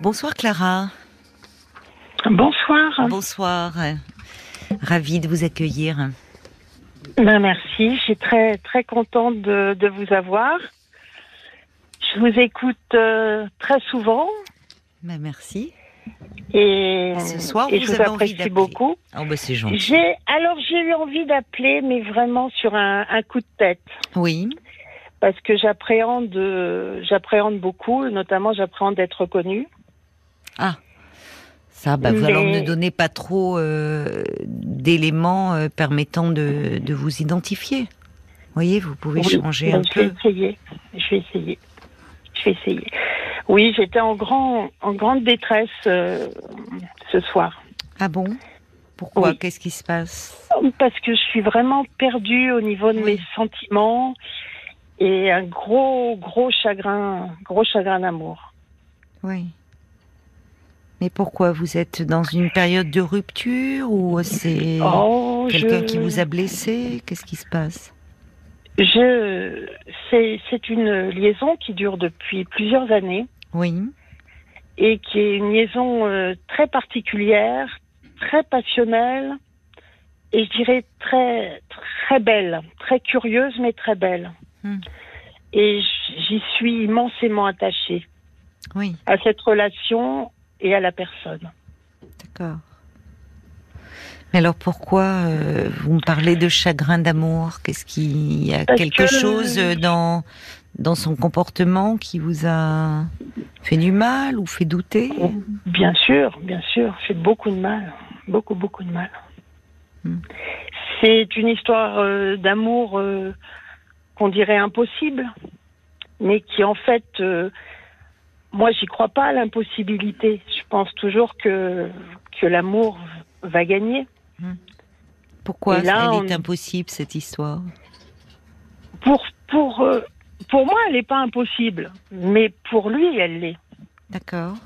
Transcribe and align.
Bonsoir 0.00 0.34
Clara. 0.34 0.88
Bonsoir. 2.30 3.08
Bonsoir. 3.08 3.72
Ravie 4.82 5.20
de 5.20 5.28
vous 5.28 5.44
accueillir. 5.44 5.96
Ben, 7.16 7.38
merci, 7.40 7.96
je 7.96 8.00
suis 8.00 8.16
très 8.16 8.56
très 8.58 8.84
contente 8.84 9.40
de, 9.40 9.74
de 9.78 9.88
vous 9.88 10.12
avoir. 10.12 10.58
Je 12.14 12.20
vous 12.20 12.38
écoute 12.38 12.76
euh, 12.94 13.46
très 13.58 13.80
souvent 13.90 14.28
Ben, 15.02 15.18
merci. 15.20 15.72
et, 16.52 17.14
Ce 17.18 17.38
soir, 17.40 17.68
et 17.70 17.78
vous 17.78 17.86
je 17.86 17.90
vous 17.92 18.00
avez 18.00 18.04
apprécie 18.10 18.50
beaucoup. 18.50 18.96
Oh 19.18 19.22
c'est 19.36 19.54
gentil. 19.54 19.78
J'ai 19.78 20.14
alors 20.26 20.56
j'ai 20.68 20.80
eu 20.80 20.94
envie 20.94 21.26
d'appeler, 21.26 21.80
mais 21.82 22.00
vraiment 22.02 22.50
sur 22.50 22.74
un, 22.74 23.06
un 23.08 23.22
coup 23.22 23.40
de 23.40 23.46
tête, 23.58 23.80
Oui. 24.16 24.48
parce 25.20 25.38
que 25.40 25.56
j'appréhende 25.56 26.34
euh, 26.36 27.02
j'appréhende 27.08 27.58
beaucoup, 27.58 28.08
notamment 28.08 28.52
j'appréhende 28.52 28.94
d'être 28.96 29.22
reconnue. 29.22 29.66
Ça, 31.70 31.96
bah, 31.96 32.12
vous- 32.12 32.24
alors 32.26 32.44
ne 32.44 32.60
donnez 32.60 32.90
pas 32.90 33.08
trop 33.08 33.56
euh, 33.58 34.22
d'éléments 34.44 35.54
euh, 35.54 35.68
permettant 35.74 36.28
de, 36.30 36.76
de 36.78 36.94
vous 36.94 37.22
identifier. 37.22 37.88
Voyez, 38.54 38.80
vous 38.80 38.94
pouvez 38.96 39.20
Oui, 39.20 39.40
changer 39.40 39.72
un 39.72 39.82
je 39.82 40.00
vais 40.00 40.08
peu. 40.08 40.14
essayer. 40.28 40.58
Je 40.92 41.08
vais 41.10 41.18
essayer. 41.18 41.58
Je 42.34 42.44
vais 42.44 42.50
essayer. 42.52 42.86
Oui, 43.48 43.72
j'étais 43.76 44.00
en 44.00 44.14
grand 44.14 44.68
en 44.82 44.92
grande 44.92 45.24
détresse 45.24 45.70
euh, 45.86 46.28
ce 47.12 47.20
soir. 47.20 47.62
Ah 47.98 48.08
bon? 48.08 48.26
Pourquoi? 48.98 49.30
Oui. 49.30 49.38
Qu'est-ce 49.38 49.58
qui 49.60 49.70
se 49.70 49.82
passe? 49.82 50.46
Parce 50.78 50.98
que 51.00 51.12
je 51.14 51.20
suis 51.30 51.40
vraiment 51.40 51.84
perdue 51.96 52.50
au 52.52 52.60
niveau 52.60 52.92
de 52.92 52.98
Oui. 52.98 53.14
mes 53.14 53.20
sentiments 53.34 54.14
et 54.98 55.30
un 55.32 55.44
gros, 55.44 56.16
gros 56.16 56.50
chagrin, 56.50 57.30
gros 57.44 57.64
chagrin 57.64 58.00
d'amour. 58.00 58.52
Oui. 59.22 59.46
Mais 61.00 61.10
pourquoi 61.10 61.52
Vous 61.52 61.76
êtes 61.78 62.02
dans 62.02 62.22
une 62.22 62.50
période 62.50 62.90
de 62.90 63.00
rupture 63.00 63.90
ou 63.90 64.22
c'est 64.22 64.78
Oh, 64.82 65.48
quelqu'un 65.50 65.80
je- 65.80 65.84
qui 65.84 65.98
vous 65.98 66.18
a 66.20 66.24
blessé? 66.24 67.02
Qu'est-ce 67.06 67.24
qui 67.24 67.36
se 67.36 67.46
passe? 67.48 67.94
Je, 68.78 69.66
c'est, 70.10 70.40
c'est 70.48 70.68
une 70.68 71.08
liaison 71.10 71.56
qui 71.56 71.74
dure 71.74 71.98
depuis 71.98 72.44
plusieurs 72.44 72.90
années 72.92 73.26
Oui. 73.52 73.74
et 74.78 74.98
qui 74.98 75.18
est 75.18 75.36
une 75.36 75.52
liaison 75.52 76.06
euh, 76.06 76.34
très 76.48 76.66
particulière, 76.66 77.68
très 78.20 78.42
passionnelle 78.44 79.34
et 80.32 80.44
je 80.44 80.50
dirais 80.50 80.84
très, 81.00 81.60
très 82.06 82.20
belle, 82.20 82.60
très 82.78 83.00
curieuse 83.00 83.52
mais 83.60 83.72
très 83.72 83.94
belle. 83.96 84.32
Hmm. 84.62 84.78
Et 85.52 85.80
j'y 86.28 86.40
suis 86.56 86.84
immensément 86.84 87.44
attachée 87.46 88.06
Oui, 88.74 88.94
à 89.06 89.18
cette 89.18 89.40
relation 89.40 90.30
et 90.60 90.74
à 90.74 90.80
la 90.80 90.92
personne. 90.92 91.50
d'accord. 92.22 92.58
Mais 94.32 94.38
alors 94.38 94.54
pourquoi 94.54 95.02
euh, 95.02 95.68
vous 95.80 95.94
me 95.94 96.00
parlez 96.00 96.36
de 96.36 96.48
chagrin 96.48 96.98
d'amour? 96.98 97.60
Qu'est-ce 97.64 97.84
qu'il 97.84 98.46
y 98.46 98.54
a 98.54 98.64
Parce 98.64 98.78
quelque 98.78 99.02
que- 99.02 99.06
chose 99.08 99.58
euh, 99.58 99.74
dans 99.74 100.22
dans 100.78 100.94
son 100.94 101.16
comportement 101.16 101.96
qui 101.96 102.20
vous 102.20 102.46
a 102.46 103.04
fait 103.62 103.76
du 103.76 103.90
mal 103.90 104.38
ou 104.38 104.46
fait 104.46 104.64
douter? 104.64 105.10
Bien 105.66 105.92
sûr, 105.94 106.38
bien 106.42 106.60
sûr, 106.72 106.96
fait 107.08 107.14
beaucoup 107.14 107.50
de 107.50 107.56
mal, 107.56 107.92
beaucoup, 108.28 108.54
beaucoup 108.54 108.84
de 108.84 108.92
mal. 108.92 109.10
Hmm. 110.04 110.18
C'est 111.00 111.36
une 111.36 111.48
histoire 111.48 111.98
euh, 111.98 112.36
d'amour 112.36 112.98
euh, 113.00 113.34
qu'on 114.14 114.28
dirait 114.28 114.56
impossible, 114.58 115.26
mais 116.20 116.40
qui 116.40 116.62
en 116.62 116.74
fait, 116.76 117.04
moi, 118.52 118.70
j'y 118.72 118.86
crois 118.86 119.08
pas 119.08 119.24
à 119.26 119.32
l'impossibilité. 119.32 120.40
Je 120.48 120.62
pense 120.68 120.92
toujours 120.94 121.36
que 121.36 121.88
que 122.40 122.46
l'amour 122.46 122.98
va 123.42 123.64
gagner. 123.64 124.06
Pourquoi 125.44 125.80
Et 125.80 125.82
là, 125.82 126.00
elle 126.04 126.14
on- 126.20 126.24
est 126.24 126.32
impossible 126.32 126.90
cette 126.90 127.14
histoire? 127.14 127.60
Pour 129.02 129.24
pour 129.48 129.80
euh, 129.80 130.00
pour 130.48 130.64
moi, 130.66 130.74
elle 130.88 130.94
n'est 130.94 131.02
pas 131.02 131.18
impossible, 131.18 131.92
mais 132.10 132.52
pour 132.70 132.90
lui, 132.90 133.18
elle 133.18 133.40
l'est. 133.40 133.56
D'accord. 134.10 134.56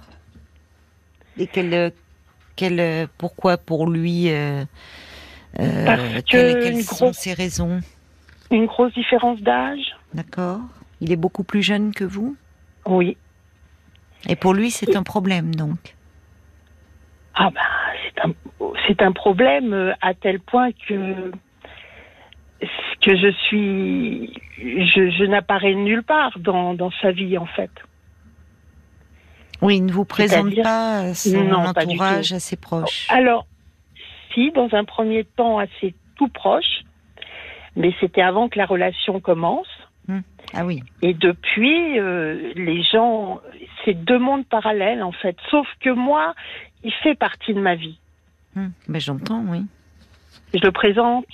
Et 1.36 1.46
quel, 1.48 1.92
quel, 2.56 3.08
pourquoi 3.18 3.56
pour 3.56 3.88
lui 3.90 4.30
euh, 4.30 4.64
euh, 5.58 5.84
Parce 5.84 6.22
quelles, 6.26 6.54
que 6.54 6.62
quelles 6.62 6.72
une 6.74 6.80
sont 6.80 7.06
grosse- 7.06 7.16
ses 7.18 7.32
raisons? 7.34 7.80
Une 8.50 8.66
grosse 8.66 8.94
différence 8.94 9.40
d'âge. 9.40 9.96
D'accord. 10.14 10.60
Il 11.00 11.10
est 11.10 11.16
beaucoup 11.16 11.42
plus 11.44 11.62
jeune 11.62 11.92
que 11.92 12.04
vous? 12.04 12.36
Oui. 12.86 13.16
Et 14.28 14.36
pour 14.36 14.54
lui, 14.54 14.70
c'est 14.70 14.96
un 14.96 15.02
problème, 15.02 15.54
donc. 15.54 15.96
Ah 17.34 17.50
ben, 17.50 18.32
c'est 18.86 19.02
un, 19.02 19.12
problème 19.12 19.72
euh, 19.72 19.92
à 20.00 20.14
tel 20.14 20.40
point 20.40 20.70
que 20.72 21.32
que 23.02 23.16
je 23.16 23.30
suis, 23.46 24.32
je, 24.56 25.10
je 25.10 25.24
n'apparais 25.24 25.74
nulle 25.74 26.02
part 26.02 26.38
dans, 26.38 26.72
dans 26.74 26.90
sa 27.02 27.10
vie 27.10 27.36
en 27.36 27.44
fait. 27.44 27.70
Oui, 29.60 29.76
il 29.76 29.86
ne 29.86 29.92
vous 29.92 30.04
présente 30.04 30.54
pas 30.62 31.12
son 31.14 31.44
Non, 31.44 31.72
pas 31.72 31.84
entourage 31.84 32.32
assez 32.32 32.56
proche. 32.56 33.06
Alors, 33.10 33.46
si, 34.32 34.50
dans 34.52 34.68
un 34.72 34.84
premier 34.84 35.24
temps 35.24 35.58
assez 35.58 35.94
tout 36.16 36.28
proche, 36.28 36.84
mais 37.76 37.94
c'était 38.00 38.22
avant 38.22 38.48
que 38.48 38.58
la 38.58 38.66
relation 38.66 39.20
commence. 39.20 39.66
Ah 40.52 40.64
oui. 40.64 40.82
Et 41.02 41.14
depuis, 41.14 41.98
euh, 41.98 42.52
les 42.54 42.82
gens, 42.82 43.40
c'est 43.84 43.94
deux 43.94 44.18
mondes 44.18 44.46
parallèles 44.46 45.02
en 45.02 45.12
fait. 45.12 45.36
Sauf 45.50 45.66
que 45.80 45.90
moi, 45.90 46.34
il 46.84 46.92
fait 47.02 47.14
partie 47.14 47.54
de 47.54 47.60
ma 47.60 47.74
vie. 47.74 47.98
Hum, 48.56 48.70
ben, 48.88 49.00
j'entends, 49.00 49.44
oui. 49.48 49.64
Je 50.52 50.60
le 50.60 50.70
présente. 50.70 51.26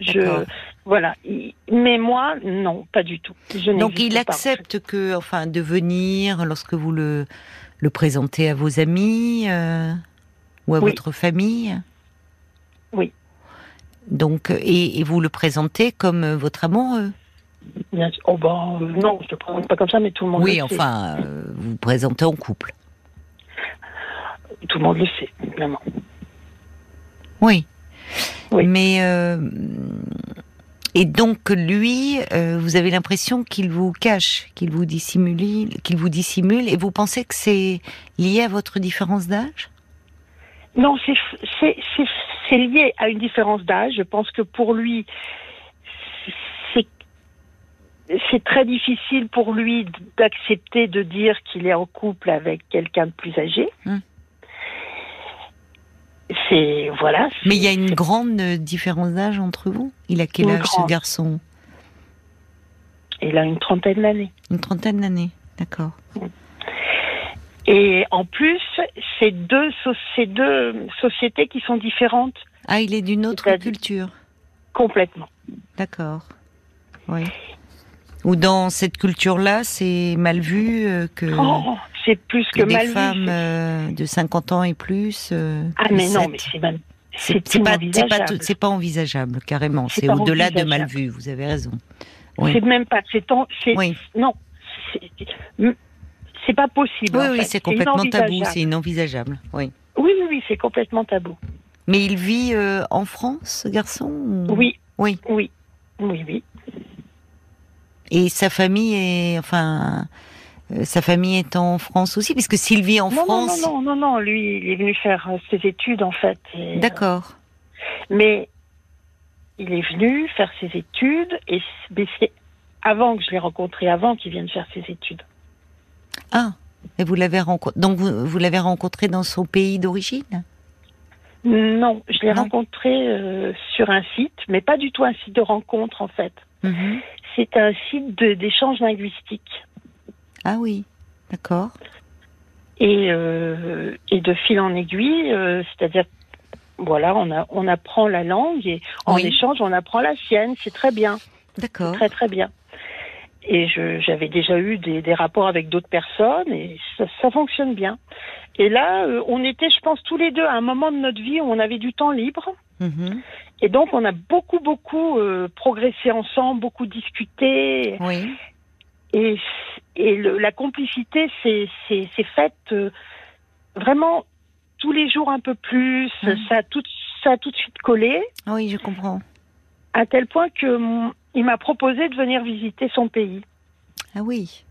Je, 0.00 0.44
voilà. 0.84 1.14
Il- 1.24 1.54
Mais 1.72 1.98
moi, 1.98 2.36
non, 2.44 2.86
pas 2.92 3.02
du 3.02 3.18
tout. 3.18 3.34
Je 3.52 3.72
Donc 3.72 3.98
il 3.98 4.12
pas, 4.12 4.18
en 4.18 4.22
accepte 4.22 4.78
que, 4.80 5.16
enfin, 5.16 5.46
de 5.48 5.60
venir 5.60 6.44
lorsque 6.44 6.74
vous 6.74 6.92
le 6.92 7.26
le 7.80 7.90
présentez 7.90 8.50
à 8.50 8.54
vos 8.54 8.78
amis 8.80 9.46
euh, 9.48 9.92
ou 10.66 10.74
à 10.74 10.78
Oui. 10.80 10.90
votre 10.90 11.10
famille? 11.12 11.80
Oui. 12.92 13.12
Donc 14.08 14.50
et, 14.50 15.00
et 15.00 15.02
vous 15.04 15.20
le 15.20 15.28
présentez 15.28 15.90
comme 15.92 16.22
euh, 16.24 16.36
votre 16.36 16.64
amoureux? 16.64 17.10
Fait. 17.74 17.96
Bien 17.96 18.10
sûr. 18.10 18.22
Oh 18.26 18.36
ben, 18.36 18.78
euh, 18.82 18.86
non, 19.00 19.18
je 19.20 19.26
ne 19.26 19.30
le 19.30 19.36
présente 19.36 19.68
pas 19.68 19.76
comme 19.76 19.88
ça, 19.88 20.00
mais 20.00 20.10
tout 20.10 20.24
le 20.24 20.30
monde 20.32 20.42
Oui, 20.42 20.58
le 20.60 20.68
sait. 20.68 20.74
enfin, 20.74 21.16
euh, 21.20 21.42
vous 21.54 21.70
vous 21.70 21.76
présentez 21.76 22.24
en 22.24 22.32
couple. 22.32 22.72
Tout 24.68 24.78
le 24.78 24.84
monde 24.84 24.98
le 24.98 25.06
sait, 25.18 25.30
évidemment. 25.42 25.80
Oui. 27.40 27.66
Oui. 28.50 28.66
Mais 28.66 28.98
euh, 29.02 29.38
et 30.94 31.04
donc 31.04 31.50
lui, 31.50 32.18
euh, 32.32 32.58
vous 32.58 32.76
avez 32.76 32.90
l'impression 32.90 33.44
qu'il 33.44 33.70
vous 33.70 33.92
cache, 33.92 34.48
qu'il 34.54 34.70
vous 34.70 34.84
dissimule, 34.84 35.68
qu'il 35.82 35.96
vous 35.96 36.08
dissimule, 36.08 36.68
et 36.68 36.76
vous 36.76 36.90
pensez 36.90 37.24
que 37.24 37.34
c'est 37.34 37.80
lié 38.18 38.42
à 38.42 38.48
votre 38.48 38.78
différence 38.78 39.28
d'âge? 39.28 39.70
Non, 40.76 40.96
c'est 41.60 42.56
lié 42.56 42.94
à 42.98 43.08
une 43.08 43.18
différence 43.18 43.62
d'âge. 43.62 43.94
Je 43.96 44.02
pense 44.02 44.30
que 44.30 44.42
pour 44.42 44.74
lui, 44.74 45.06
c'est 48.30 48.42
très 48.44 48.64
difficile 48.64 49.28
pour 49.28 49.52
lui 49.52 49.86
d'accepter 50.16 50.86
de 50.86 51.02
dire 51.02 51.36
qu'il 51.44 51.66
est 51.66 51.74
en 51.74 51.86
couple 51.86 52.30
avec 52.30 52.66
quelqu'un 52.68 53.06
de 53.06 53.12
plus 53.12 53.36
âgé. 53.38 53.68
Hmm. 53.84 53.98
C'est 56.48 56.90
voilà. 57.00 57.28
Mais 57.46 57.56
il 57.56 57.62
y 57.62 57.66
a 57.68 57.72
une 57.72 57.94
grande 57.94 58.40
euh, 58.40 58.56
différence 58.58 59.12
d'âge 59.12 59.38
entre 59.38 59.70
vous? 59.70 59.92
Il 60.08 60.20
a 60.20 60.26
quel 60.26 60.46
Une 60.46 60.52
âge 60.52 60.66
ce 60.66 60.86
garçon? 60.86 61.40
Il 63.22 63.36
a 63.38 63.44
une 63.44 63.58
trentaine 63.58 64.02
d'années. 64.02 64.32
Une 64.50 64.60
trentaine 64.60 65.00
d'années, 65.00 65.30
d'accord. 65.58 65.92
Et 67.66 68.04
en 68.10 68.24
plus, 68.24 68.60
c'est 69.18 69.30
deux, 69.32 69.70
so- 69.84 69.92
c'est 70.16 70.26
deux 70.26 70.86
sociétés 71.00 71.48
qui 71.48 71.60
sont 71.60 71.76
différentes 71.76 72.36
Ah, 72.66 72.80
il 72.80 72.94
est 72.94 73.02
d'une 73.02 73.26
autre 73.26 73.50
culture, 73.58 74.08
complètement. 74.72 75.28
d'accord. 75.76 76.22
Oui. 77.08 77.24
Ou 78.24 78.36
dans 78.36 78.68
cette 78.70 78.96
culture-là, 78.98 79.62
c'est 79.64 80.16
mal 80.18 80.40
vu 80.40 80.86
euh, 80.86 81.06
que, 81.14 81.26
Oh, 81.38 81.76
c'est 82.04 82.16
plus 82.16 82.46
que 82.52 82.60
que, 82.60 82.66
des 82.66 82.74
mal 82.74 82.86
vu. 82.88 82.92
femmes 82.92 83.26
euh, 83.28 83.90
de 83.92 84.04
50 84.04 84.52
ans 84.52 84.62
et 84.64 84.74
plus. 84.74 85.30
euh, 85.32 85.64
Ah 85.78 85.86
mais 85.90 86.08
non, 86.08 86.28
mais 86.28 86.38
c'est 86.38 86.58
même 86.58 86.78
c'est 87.16 87.34
pas, 87.34 87.40
c'est 87.50 87.58
pas, 87.62 87.70
inenvisageable. 87.76 88.24
tout- 88.28 88.38
c'est 88.40 88.54
pas 88.54 88.68
envisageable, 88.68 89.38
carrément. 89.46 89.88
C'est 89.88 90.08
au-delà 90.08 90.50
de 90.50 90.62
mal 90.64 90.86
vu. 90.86 91.08
Vous 91.08 91.28
avez 91.28 91.46
raison. 91.46 91.72
Oui. 92.38 92.52
C'est 92.52 92.60
même 92.60 92.86
pas. 92.86 93.00
C'est 93.10 93.30
en- 93.32 93.46
c'est 93.64 93.76
Oui. 93.76 93.96
non. 94.16 94.32
c'est- 94.92 96.54
pas 96.54 96.68
possible. 96.68 97.16
Oui, 97.18 97.26
en 97.26 97.30
oui, 97.32 97.38
fait. 97.40 97.44
c'est 97.44 97.60
complètement 97.60 98.04
tabou, 98.10 98.42
c'est 98.44 98.60
inenvisageable. 98.60 99.38
Oui. 99.52 99.70
Oui, 99.98 100.10
oui, 100.18 100.26
oui, 100.30 100.42
c'est 100.48 100.56
complètement 100.56 101.04
tabou. 101.04 101.36
Mais 101.86 102.04
il 102.04 102.16
vit 102.16 102.54
en 102.90 103.04
France, 103.04 103.62
ce 103.64 103.68
garçon 103.68 104.06
ou- 104.06 104.46
Oui, 104.54 104.78
Oui. 104.96 105.18
oui, 105.28 105.50
oui, 106.00 106.24
oui. 106.26 106.42
Et 108.10 108.28
sa 108.28 108.50
famille 108.50 108.94
est, 108.94 109.38
enfin, 109.38 110.06
euh, 110.72 110.84
sa 110.84 111.02
famille 111.02 111.38
est 111.38 111.56
en 111.56 111.78
France 111.78 112.16
aussi, 112.18 112.34
puisque 112.34 112.56
s'il 112.56 112.82
vit 112.82 113.00
en 113.00 113.10
non, 113.10 113.24
France. 113.24 113.62
Non, 113.62 113.80
non, 113.80 113.94
non, 113.94 113.96
non, 113.96 114.18
lui, 114.18 114.58
il 114.58 114.70
est 114.70 114.76
venu 114.76 114.94
faire 114.94 115.28
euh, 115.30 115.36
ses 115.50 115.66
études 115.68 116.02
en 116.02 116.12
fait. 116.12 116.38
et- 116.54 116.78
D'accord. 116.78 117.32
Mais 118.10 118.48
il 119.58 119.72
est 119.72 119.92
venu 119.92 120.28
faire 120.36 120.50
ses 120.60 120.70
études 120.74 121.38
et 121.48 121.60
c'est 122.20 122.32
avant 122.82 123.16
que 123.16 123.22
je 123.24 123.30
l'ai 123.30 123.38
rencontré, 123.38 123.88
avant 123.88 124.14
qu'il 124.16 124.30
vienne 124.32 124.48
faire 124.48 124.66
ses 124.72 124.84
études. 124.88 125.22
Ah, 126.32 126.52
et 126.98 127.04
vous 127.04 127.14
l'avez 127.14 127.40
rencontré. 127.40 127.78
Donc 127.80 127.96
vous, 127.98 128.26
vous 128.26 128.38
l'avez 128.38 128.58
rencontré 128.60 129.08
dans 129.08 129.22
son 129.24 129.44
pays 129.44 129.78
d'origine? 129.78 130.44
Non, 131.44 132.02
je 132.08 132.18
l'ai 132.22 132.32
rencontré 132.32 132.90
euh, 132.90 133.52
sur 133.76 133.88
un 133.90 134.02
site, 134.16 134.38
mais 134.48 134.60
pas 134.60 134.76
du 134.76 134.90
tout 134.90 135.04
un 135.04 135.12
site 135.24 135.34
de 135.34 135.40
rencontre 135.40 136.02
en 136.02 136.08
fait. 136.08 136.32
Mhm. 136.64 137.00
C'est 137.38 137.56
un 137.56 137.72
site 137.88 138.16
d'échange 138.16 138.80
linguistique. 138.80 139.48
Ah 140.44 140.56
oui, 140.58 140.84
d'accord. 141.30 141.70
Et, 142.80 143.12
euh, 143.12 143.96
et 144.10 144.20
de 144.20 144.34
fil 144.34 144.58
en 144.58 144.74
aiguille, 144.74 145.32
euh, 145.32 145.62
c'est-à-dire, 145.62 146.04
voilà, 146.78 147.14
on, 147.14 147.30
a, 147.30 147.46
on 147.50 147.68
apprend 147.68 148.08
la 148.08 148.24
langue 148.24 148.66
et 148.66 148.80
en 149.06 149.14
Oui. 149.14 149.26
échange, 149.26 149.58
on 149.60 149.72
apprend 149.72 150.00
la 150.00 150.16
sienne. 150.16 150.56
C'est 150.64 150.74
très 150.74 150.90
bien, 150.90 151.20
D'accord. 151.58 151.92
très 151.92 152.08
très 152.08 152.26
bien. 152.26 152.50
Et 153.50 153.66
j'avais 154.00 154.28
déjà 154.28 154.58
eu 154.58 154.76
des, 154.76 155.00
des 155.00 155.14
rapports 155.14 155.48
avec 155.48 155.70
d'autres 155.70 155.88
personnes 155.88 156.52
et 156.52 156.78
ça, 156.98 157.06
ça 157.22 157.30
fonctionne 157.30 157.74
bien. 157.74 157.98
Et 158.58 158.68
là, 158.68 159.04
euh, 159.06 159.22
on 159.26 159.42
était, 159.42 159.70
je 159.70 159.80
pense, 159.80 160.02
tous 160.02 160.18
les 160.18 160.30
deux 160.32 160.44
à 160.44 160.52
un 160.52 160.60
moment 160.60 160.92
de 160.92 160.98
notre 160.98 161.20
vie 161.22 161.40
où 161.40 161.44
on 161.50 161.58
avait 161.58 161.78
du 161.78 161.94
temps 161.94 162.10
libre. 162.10 162.50
Mhm. 162.80 163.22
Et 163.62 163.68
donc, 163.70 163.88
on 163.94 164.04
a 164.04 164.12
beaucoup, 164.12 164.58
beaucoup 164.60 165.18
euh, 165.18 165.48
progressé 165.56 166.10
ensemble, 166.12 166.60
beaucoup 166.60 166.84
discuté. 166.86 167.96
Oui. 168.00 168.34
Et, 169.14 169.38
et 169.96 170.16
le- 170.16 170.36
la 170.38 170.52
complicité 170.52 171.30
s'est 171.42 171.68
faite 172.36 172.52
euh, 172.72 172.90
vraiment 173.76 174.24
tous 174.78 174.92
les 174.92 175.08
jours 175.08 175.30
un 175.30 175.40
peu 175.40 175.54
plus. 175.54 176.10
Mhm. 176.22 176.36
Ça, 176.50 176.56
a 176.56 176.62
tout, 176.64 176.82
ça 177.24 177.30
a 177.32 177.36
tout 177.38 177.50
de 177.50 177.56
suite 177.56 177.78
collé, 177.78 178.22
Oui, 178.46 178.68
je 178.68 178.76
comprends. 178.76 179.20
à 179.94 180.04
tel 180.04 180.26
point 180.26 180.50
que 180.50 180.76
il 181.34 181.44
m'a 181.44 181.58
proposé 181.58 182.08
de 182.08 182.14
venir 182.16 182.42
visiter 182.42 182.90
son 182.94 183.08
pays. 183.08 183.42
Ah 184.16 184.20
oui. 184.22 184.64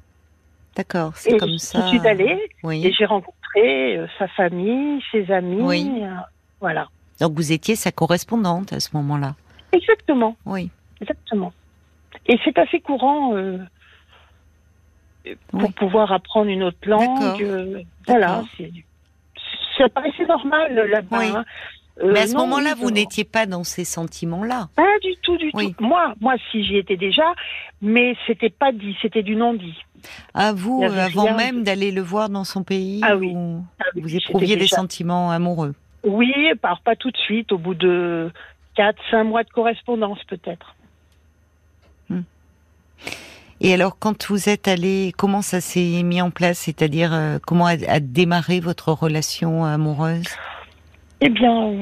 D'accord, 0.75 1.15
c'est 1.15 1.33
Et 1.33 1.38
comme 1.38 1.51
je 1.51 1.57
ça. 1.57 1.88
suis 1.88 2.06
allée 2.07 2.25
et 2.25 2.50
Oui. 2.63 2.94
j'ai 2.98 3.06
rencontré 3.06 3.98
euh, 3.98 4.07
sa 4.19 4.27
famille, 4.27 5.01
ses 5.12 5.31
amis. 5.31 5.62
Oui. 5.62 5.92
euh, 6.04 6.09
voilà. 6.59 6.88
Donc 7.19 7.33
vous 7.33 7.51
étiez 7.51 7.75
sa 7.75 7.92
correspondante 7.92 8.74
à 8.74 8.80
ce 8.80 8.95
moment-là. 8.95 9.36
Exactement, 9.71 10.36
Oui. 10.45 10.69
exactement. 11.01 11.51
Et 12.27 12.38
c'est 12.44 12.57
assez 12.60 12.80
courant 12.80 13.36
euh, 13.36 13.57
pour 15.50 15.62
Oui. 15.63 15.71
pouvoir 15.71 16.12
apprendre 16.12 16.50
une 16.50 16.63
autre 16.63 16.77
langue. 16.88 17.86
Voilà, 18.06 18.44
ça 19.77 19.89
paraissait 19.89 20.25
normal 20.25 20.74
là-bas. 20.89 21.18
Oui. 21.19 21.25
hein. 21.27 21.45
Euh, 22.03 22.11
Mais 22.13 22.19
à 22.21 22.27
ce 22.27 22.35
moment-là, 22.35 22.75
vous 22.75 22.91
n'étiez 22.91 23.23
pas 23.23 23.45
dans 23.47 23.63
ces 23.63 23.83
sentiments-là. 23.85 24.69
Pas 24.75 24.99
du 25.01 25.15
tout, 25.23 25.35
du 25.38 25.49
Oui. 25.55 25.73
tout. 25.73 25.83
Moi, 25.83 26.13
moi, 26.21 26.35
si 26.51 26.63
j'y 26.63 26.77
étais 26.77 26.97
déjà, 26.97 27.33
mais 27.81 28.15
c'était 28.27 28.51
pas 28.51 28.71
dit, 28.71 28.95
c'était 29.01 29.23
du 29.23 29.35
non-dit. 29.35 29.75
À 30.35 30.53
vous, 30.53 30.83
euh, 30.83 31.05
avant 31.05 31.33
même 31.33 31.63
d'aller 31.63 31.91
le 31.91 32.01
voir 32.01 32.29
dans 32.29 32.44
son 32.44 32.63
pays, 32.63 33.01
Ah 33.03 33.15
oui. 33.17 33.31
où 33.35 33.63
Ah 33.79 33.85
oui, 33.95 34.01
vous 34.01 34.07
j'étais 34.09 34.25
éprouviez 34.29 34.55
des 34.55 34.61
déjà- 34.61 34.75
sentiments 34.75 35.31
amoureux. 35.31 35.73
Oui, 36.03 36.31
par 36.61 36.81
pas 36.81 36.95
tout 36.95 37.09
de 37.09 37.17
suite, 37.17 37.51
au 37.51 37.57
bout 37.57 37.73
de 37.73 38.31
4, 38.75 38.97
5 39.09 39.23
mois 39.23 39.43
de 39.43 39.50
correspondance 39.50 40.19
peut-être. 40.27 40.75
Et 43.59 43.73
alors, 43.73 43.97
quand 43.97 44.27
vous 44.29 44.50
êtes 44.50 44.67
allé, 44.67 45.11
comment 45.17 45.41
ça 45.41 45.61
s'est 45.61 46.03
mis 46.03 46.21
en 46.21 46.29
place? 46.29 46.59
C'est-à-dire, 46.59 47.11
euh, 47.11 47.39
comment 47.43 47.65
a, 47.65 47.71
a 47.88 48.00
démarré 48.00 48.59
votre 48.59 48.91
relation 48.91 49.65
amoureuse? 49.65 50.27
Eh 51.21 51.29
bien, 51.29 51.73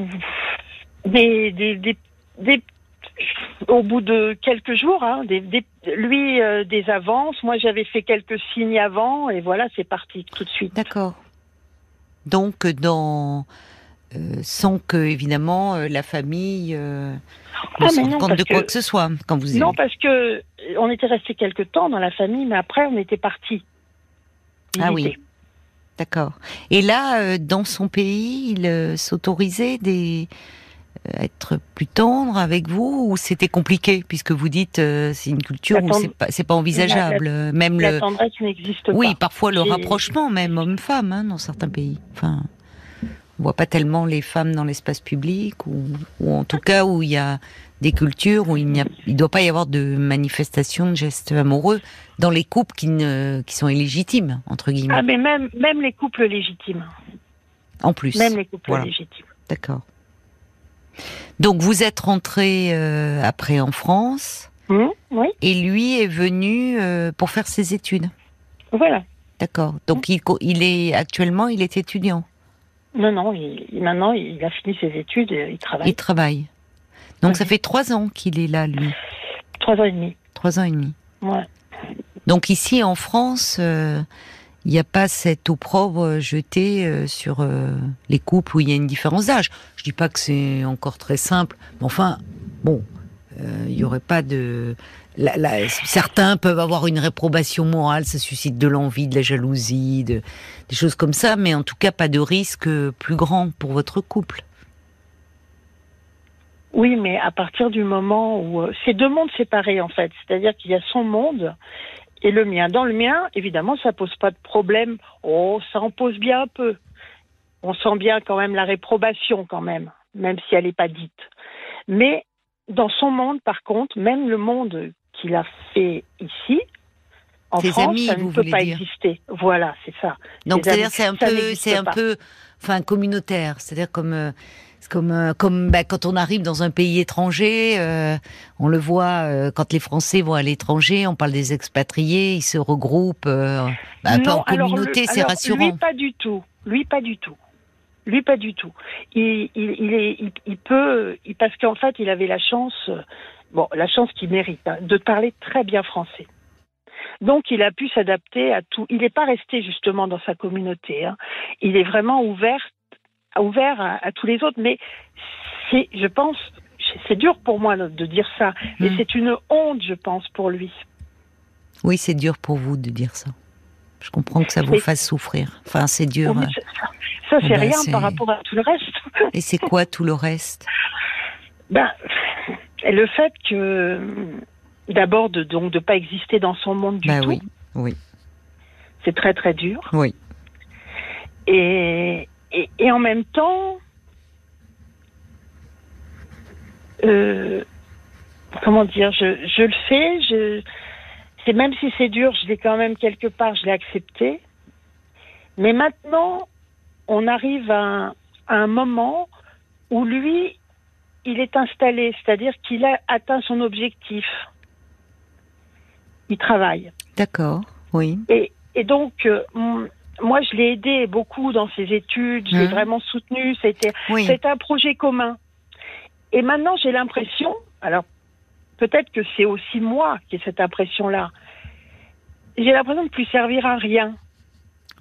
des, 1.05 1.51
des, 1.51 1.75
des, 1.75 1.97
des- 2.39 2.63
au 3.67 3.83
bout 3.83 4.01
de 4.01 4.37
quelques 4.41 4.75
jours, 4.75 5.03
hein, 5.03 5.23
des, 5.25 5.39
des- 5.41 5.65
lui 5.95 6.41
euh, 6.41 6.63
des 6.63 6.89
avances, 6.89 7.41
moi 7.43 7.57
j'avais 7.57 7.83
fait 7.85 8.01
quelques 8.01 8.39
signes 8.53 8.79
avant, 8.79 9.29
et 9.29 9.41
voilà, 9.41 9.67
c'est 9.75 9.83
parti 9.83 10.25
tout 10.35 10.43
de 10.43 10.49
suite. 10.49 10.73
D'accord. 10.75 11.13
Donc, 12.25 12.65
dans 12.67 13.45
euh, 14.15 14.17
sans 14.41 14.79
que 14.79 14.97
évidemment 14.97 15.75
euh, 15.75 15.87
la 15.89 16.01
famille 16.03 16.73
ne 16.73 17.13
Ah, 17.79 17.89
se 17.89 17.99
rende 17.99 18.17
compte 18.19 18.35
de 18.37 18.43
quoi 18.43 18.61
que- 18.61 18.65
que 18.67 18.71
ce 18.71 18.81
soit 18.81 19.09
quand 19.27 19.37
vous 19.37 19.57
Non, 19.57 19.73
parce 19.73 19.95
que 19.97 20.41
on 20.77 20.89
était 20.89 21.07
resté 21.07 21.35
quelques 21.35 21.71
temps 21.71 21.89
dans 21.89 21.99
la 21.99 22.11
famille, 22.11 22.45
mais 22.45 22.57
après 22.57 22.85
on 22.87 22.97
était 22.97 23.17
parti. 23.17 23.63
Ah 24.81 24.91
oui. 24.91 25.15
D'accord. 25.97 26.33
Et 26.71 26.81
là, 26.81 27.19
euh, 27.21 27.37
dans 27.39 27.63
son 27.63 27.87
pays, 27.87 28.51
il 28.57 28.65
euh, 28.65 28.97
s'autorisait 28.97 29.77
des 29.77 30.27
euh, 31.07 31.23
être 31.23 31.59
plus 31.75 31.87
tendre 31.87 32.37
avec 32.37 32.67
vous 32.67 33.07
ou 33.09 33.17
c'était 33.17 33.47
compliqué 33.47 34.03
puisque 34.07 34.31
vous 34.31 34.49
dites 34.49 34.79
euh, 34.79 35.11
c'est 35.13 35.29
une 35.29 35.41
culture 35.43 35.83
où 35.83 35.87
La 35.87 35.93
c'est 36.29 36.43
pas 36.43 36.47
pas 36.47 36.55
envisageable 36.55 37.27
euh, 37.27 37.51
même 37.51 37.79
La 37.79 37.91
le 37.91 37.99
tendresse 37.99 38.31
n'existe 38.41 38.89
oui 38.93 39.09
pas. 39.09 39.27
parfois 39.27 39.51
le 39.51 39.61
rapprochement 39.61 40.29
même 40.29 40.57
homme-femme 40.57 41.11
hein, 41.11 41.23
dans 41.25 41.37
certains 41.37 41.67
pays 41.69 41.99
enfin 42.13 42.41
on 43.39 43.43
voit 43.43 43.53
pas 43.53 43.65
tellement 43.65 44.05
les 44.05 44.21
femmes 44.21 44.55
dans 44.55 44.63
l'espace 44.63 44.99
public 45.01 45.67
ou, 45.67 45.83
ou 46.21 46.33
en 46.33 46.43
tout 46.45 46.59
cas 46.59 46.85
où 46.85 47.03
il 47.03 47.09
y 47.09 47.17
a 47.17 47.39
des 47.85 47.91
cultures 47.91 48.49
où 48.49 48.57
il 48.57 48.65
n'y 48.65 48.81
a 48.81 48.85
il 49.05 49.15
doit 49.15 49.29
pas 49.29 49.41
y 49.43 49.47
avoir 49.47 49.67
de 49.67 49.95
manifestation 49.95 50.89
de 50.89 50.95
gestes 50.95 51.31
amoureux 51.33 51.79
dans 52.17 52.31
les 52.31 52.43
couples 52.43 52.73
qui 52.75 52.87
ne 52.87 53.43
qui 53.45 53.55
sont 53.55 53.67
illégitimes 53.67 54.41
entre 54.47 54.71
guillemets 54.71 54.95
Ah, 54.97 55.03
mais 55.03 55.17
même, 55.17 55.49
même 55.53 55.81
les 55.83 55.93
couples 55.93 56.25
légitimes. 56.25 56.83
en 57.83 57.93
plus 57.93 58.15
Même 58.17 58.37
les 58.37 58.45
couples 58.45 58.69
Voilà. 58.71 58.85
légitimes. 58.85 59.27
D'accord. 59.49 59.81
Donc 61.39 61.61
vous 61.61 61.83
êtes 61.83 61.99
rentré 61.99 62.73
euh, 62.73 63.21
après 63.23 63.59
en 63.59 63.71
France 63.71 64.49
Hum, 64.67 64.89
oui, 65.11 65.27
et 65.43 65.53
lui 65.53 66.01
est 66.01 66.07
venu 66.07 66.79
euh, 66.81 67.11
pour 67.15 67.29
faire 67.29 67.45
ses 67.45 67.75
études. 67.75 68.07
voilà. 68.71 69.03
D'accord. 69.39 69.75
Donc 69.85 70.09
il, 70.09 70.63
est 70.63 70.93
actuellement 70.95 71.49
il 71.49 71.61
est 71.61 71.77
étudiant. 71.77 72.23
Non, 72.97 73.11
non, 73.11 73.31
il, 73.31 73.67
maintenant 73.79 74.11
il 74.13 74.43
a 74.43 74.49
fini 74.49 74.75
ses 74.81 74.87
études, 74.97 75.31
et 75.31 75.49
il 75.51 75.59
travaille. 75.59 75.89
Il 75.89 75.93
travaille. 75.93 76.45
Donc 77.27 77.37
ça 77.37 77.45
fait 77.45 77.57
trois 77.57 77.91
ans 77.93 78.09
qu'il 78.13 78.39
est 78.39 78.47
là 78.47 78.67
lui. 78.67 78.93
Trois 79.59 79.75
ans 79.75 79.83
et 79.83 79.91
demi. 79.91 80.15
Trois 80.33 80.59
ans 80.59 80.63
et 80.63 80.71
demi. 80.71 80.93
Ouais. 81.21 81.45
Donc 82.27 82.49
ici 82.49 82.83
en 82.83 82.95
France, 82.95 83.57
euh, 83.59 84.01
il 84.65 84.71
n'y 84.71 84.79
a 84.79 84.83
pas 84.83 85.07
cette 85.07 85.49
opprobre 85.49 86.19
jetée 86.19 86.85
euh, 86.85 87.07
sur 87.07 87.41
euh, 87.41 87.71
les 88.09 88.19
couples 88.19 88.57
où 88.57 88.59
il 88.61 88.69
y 88.69 88.71
a 88.71 88.75
une 88.75 88.87
différence 88.87 89.27
d'âge. 89.27 89.49
Je 89.75 89.83
dis 89.83 89.91
pas 89.91 90.09
que 90.09 90.19
c'est 90.19 90.65
encore 90.65 90.97
très 90.97 91.17
simple, 91.17 91.57
mais 91.79 91.85
enfin, 91.85 92.17
bon, 92.63 92.81
euh, 93.41 93.65
il 93.67 93.75
y 93.75 93.83
aurait 93.83 93.99
pas 93.99 94.21
de. 94.23 94.75
la- 95.17 95.37
la- 95.37 95.67
certains 95.69 96.37
peuvent 96.37 96.59
avoir 96.59 96.87
une 96.87 96.97
réprobation 96.99 97.65
morale, 97.65 98.05
ça 98.05 98.17
suscite 98.17 98.57
de 98.57 98.67
l'envie, 98.67 99.07
de 99.07 99.15
la 99.15 99.21
jalousie, 99.21 100.03
de, 100.03 100.21
des 100.69 100.75
choses 100.75 100.95
comme 100.95 101.13
ça, 101.13 101.35
mais 101.35 101.53
en 101.53 101.61
tout 101.63 101.75
cas 101.77 101.91
pas 101.91 102.07
de 102.07 102.19
risque 102.19 102.67
euh, 102.67 102.91
plus 102.97 103.15
grand 103.15 103.51
pour 103.59 103.71
votre 103.73 104.01
couple. 104.01 104.43
Oui, 106.75 106.97
mais 106.97 107.17
à 107.17 107.31
partir 107.31 107.69
du 107.69 107.85
moment 107.85 108.41
où 108.41 108.61
euh, 108.61 108.73
c'est 108.83 108.93
deux 108.93 109.07
mondes 109.07 109.31
séparés 109.37 109.79
en 109.79 109.87
fait, 109.87 110.11
c'est-à-dire 110.27 110.53
qu'il 110.57 110.71
y 110.71 110.75
a 110.75 110.81
son 110.91 111.05
monde 111.05 111.55
et 112.21 112.31
le 112.31 112.43
mien. 112.43 112.67
Dans 112.67 112.83
le 112.83 112.91
mien, 112.93 113.27
évidemment, 113.33 113.77
ça 113.77 113.93
pose 113.93 114.13
pas 114.17 114.29
de 114.29 114.37
problème. 114.43 114.97
Oh, 115.23 115.61
ça 115.71 115.79
en 115.79 115.89
pose 115.89 116.17
bien 116.19 116.41
un 116.41 116.47
peu. 116.47 116.75
On 117.63 117.73
sent 117.73 117.95
bien 117.97 118.19
quand 118.19 118.37
même 118.37 118.55
la 118.55 118.65
réprobation 118.65 119.45
quand 119.45 119.61
même, 119.61 119.89
même 120.13 120.35
si 120.49 120.55
elle 120.55 120.65
n'est 120.65 120.73
pas 120.73 120.89
dite. 120.89 121.13
Mais 121.87 122.25
dans 122.67 122.89
son 122.89 123.09
monde, 123.09 123.39
par 123.41 123.63
contre, 123.63 123.97
même 123.97 124.29
le 124.29 124.37
monde 124.37 124.91
qu'il 125.13 125.33
a 125.33 125.45
fait 125.73 126.03
ici, 126.19 126.59
en 127.51 127.59
Ses 127.59 127.71
France, 127.71 127.87
amis, 127.87 128.05
ça 128.05 128.17
ne 128.17 128.31
peut 128.31 128.43
pas 128.51 128.63
dire. 128.63 128.75
exister. 128.81 129.21
Voilà, 129.29 129.75
c'est 129.85 129.93
ça. 130.01 130.17
Donc 130.45 130.65
c'est-à-dire 130.65 130.89
c'est 130.89 131.05
un 131.05 131.15
peu, 131.15 131.55
c'est 131.55 131.77
un 131.77 131.85
peu, 131.85 132.17
enfin 132.61 132.81
communautaire. 132.81 133.61
C'est-à-dire 133.61 133.89
comme, 133.89 134.11
euh, 134.11 134.31
c'est 134.85 134.91
comme, 134.91 135.11
euh, 135.11 135.33
comme 135.33 135.71
bah, 135.71 135.83
quand 135.83 136.05
on 136.05 136.15
arrive 136.15 136.43
dans 136.43 136.61
un 136.61 136.69
pays 136.69 136.99
étranger, 136.99 137.79
euh, 137.79 138.17
on 138.59 138.67
le 138.67 138.77
voit 138.77 139.23
euh, 139.25 139.49
quand 139.51 139.73
les 139.73 139.79
Français 139.79 140.21
vont 140.21 140.35
à 140.35 140.43
l'étranger, 140.43 141.07
on 141.07 141.15
parle 141.15 141.31
des 141.31 141.53
expatriés, 141.53 142.35
ils 142.35 142.43
se 142.43 142.59
regroupent 142.59 143.25
euh, 143.25 143.65
bah, 144.03 144.11
un 144.11 144.19
peu 144.19 144.29
Non, 144.29 144.37
en 144.37 144.43
alors, 144.43 144.69
communauté, 144.69 145.05
c'est 145.07 145.23
rassurant. 145.23 145.65
Lui, 145.71 145.73
pas 145.73 145.93
du 145.93 146.13
tout. 146.13 146.43
Lui, 146.67 146.85
pas 146.85 147.01
du 147.01 147.17
tout. 147.17 147.35
Lui, 148.05 148.21
pas 148.21 148.37
du 148.37 148.53
tout. 148.53 148.71
Il, 149.15 149.49
il, 149.55 149.75
il 149.79 149.93
est, 149.93 150.15
il, 150.19 150.31
il 150.45 150.57
peut, 150.57 151.17
parce 151.39 151.55
qu'en 151.57 151.73
fait, 151.73 151.95
il 151.97 152.07
avait 152.07 152.27
la 152.27 152.37
chance, 152.37 152.91
bon, 153.51 153.67
la 153.73 153.87
chance 153.87 154.11
qu'il 154.13 154.29
mérite, 154.29 154.59
hein, 154.67 154.77
de 154.81 154.97
parler 154.97 155.33
très 155.41 155.63
bien 155.63 155.81
français. 155.81 156.27
Donc, 157.21 157.49
il 157.49 157.63
a 157.63 157.71
pu 157.71 157.89
s'adapter 157.89 158.53
à 158.53 158.61
tout. 158.61 158.85
Il 158.91 158.97
n'est 158.97 159.09
pas 159.09 159.25
resté 159.25 159.63
justement 159.63 160.07
dans 160.07 160.19
sa 160.27 160.35
communauté. 160.35 161.05
hein. 161.05 161.17
Il 161.61 161.75
est 161.77 161.83
vraiment 161.83 162.21
ouvert, 162.23 162.61
ouvert 163.41 163.79
à, 163.81 164.05
à 164.05 164.11
tous 164.11 164.27
les 164.27 164.43
autres. 164.43 164.59
Mais 164.59 164.77
c'est, 165.71 165.89
je 165.93 166.07
pense, 166.07 166.37
c'est 167.07 167.15
dur 167.15 167.37
pour 167.43 167.59
moi 167.59 167.75
de 167.77 168.05
dire 168.05 168.27
ça, 168.37 168.53
mais 168.79 168.89
Mm. 168.89 168.95
c'est 168.97 169.15
une 169.15 169.35
honte, 169.49 169.81
je 169.83 169.93
pense, 169.93 170.27
pour 170.29 170.49
lui. 170.49 170.71
Oui, 171.83 171.97
c'est 171.97 172.13
dur 172.15 172.37
pour 172.37 172.57
vous 172.57 172.77
de 172.77 172.89
dire 172.89 173.15
ça. 173.15 173.31
Je 174.01 174.11
comprends 174.11 174.43
que 174.43 174.51
ça 174.51 174.61
vous 174.61 174.79
fasse 174.79 175.05
souffrir. 175.07 175.61
Enfin, 175.65 175.87
c'est 175.87 176.05
dur. 176.05 176.33
ça, 176.35 176.47
ça 177.29 177.37
c'est 177.41 177.47
eh 177.47 177.49
ben, 177.49 177.59
rien 177.61 177.77
par 177.91 178.01
rapport 178.01 178.29
à 178.29 178.39
tout 178.43 178.55
le 178.55 178.61
reste. 178.61 178.83
Et 179.33 179.41
c'est 179.41 179.57
quoi 179.57 179.85
tout 179.85 180.03
le 180.03 180.13
reste? 180.13 180.65
Ben, 181.71 181.89
le 182.83 183.07
fait 183.07 183.33
que 183.49 183.99
d'abord 184.89 185.29
de 185.31 185.43
donc 185.43 185.71
de 185.71 185.79
pas 185.79 185.95
exister 185.95 186.39
dans 186.39 186.53
son 186.55 186.75
monde 186.75 186.99
du 186.99 187.07
ben 187.07 187.21
tout. 187.21 187.29
Oui, 187.29 187.41
oui. 187.73 187.93
C'est 189.03 189.15
très 189.15 189.33
très 189.33 189.53
dur. 189.53 189.79
Oui. 189.93 190.13
Et, 191.47 192.27
et, 192.55 192.91
en 192.91 192.99
même 192.99 193.25
temps, 193.25 193.77
euh, 197.03 197.63
comment 198.63 198.85
dire, 198.85 199.11
je, 199.11 199.45
je 199.47 199.63
le 199.63 199.73
fais, 199.87 200.21
je, 200.21 200.61
c'est 201.45 201.53
même 201.53 201.73
si 201.75 201.91
c'est 201.97 202.09
dur, 202.09 202.33
je 202.41 202.47
l'ai 202.47 202.57
quand 202.57 202.77
même 202.77 202.95
quelque 202.95 203.27
part, 203.27 203.55
je 203.55 203.65
l'ai 203.65 203.71
accepté. 203.71 204.41
Mais 205.57 205.73
maintenant, 205.73 206.47
on 207.07 207.27
arrive 207.27 207.69
à 207.71 208.13
un, 208.47 208.67
moment 208.67 209.29
où 209.89 210.05
lui, 210.05 210.57
il 211.25 211.39
est 211.39 211.55
installé, 211.55 212.13
c'est-à-dire 212.23 212.53
qu'il 212.67 212.83
a 212.85 212.99
atteint 213.07 213.41
son 213.41 213.61
objectif. 213.61 214.25
Il 216.29 216.37
travaille. 216.37 216.91
D'accord, 217.15 217.61
oui. 217.93 218.17
Et, 218.29 218.51
et 218.73 218.83
donc, 218.83 219.13
euh, 219.25 219.43
moi, 220.21 220.41
je 220.41 220.55
l'ai 220.55 220.73
aidé 220.73 221.07
beaucoup 221.07 221.51
dans 221.51 221.69
ses 221.75 221.93
études, 221.93 222.47
je 222.49 222.57
l'ai 222.57 222.67
mmh. 222.67 222.71
vraiment 222.71 222.99
soutenu, 222.99 223.55
c'était 223.55 223.91
un 224.45 224.57
projet 224.57 224.95
commun. 224.95 225.37
Et 226.31 226.41
maintenant, 226.41 226.75
j'ai 226.77 226.91
l'impression, 226.91 227.53
alors 227.81 228.05
peut-être 228.77 229.11
que 229.11 229.21
c'est 229.35 229.45
aussi 229.45 229.79
moi 229.79 230.17
qui 230.29 230.35
ai 230.35 230.41
cette 230.43 230.59
impression-là, 230.59 231.31
j'ai 232.57 232.71
l'impression 232.71 233.03
de 233.03 233.09
plus 233.09 233.25
servir 233.25 233.65
à 233.65 233.77
rien. 233.77 234.15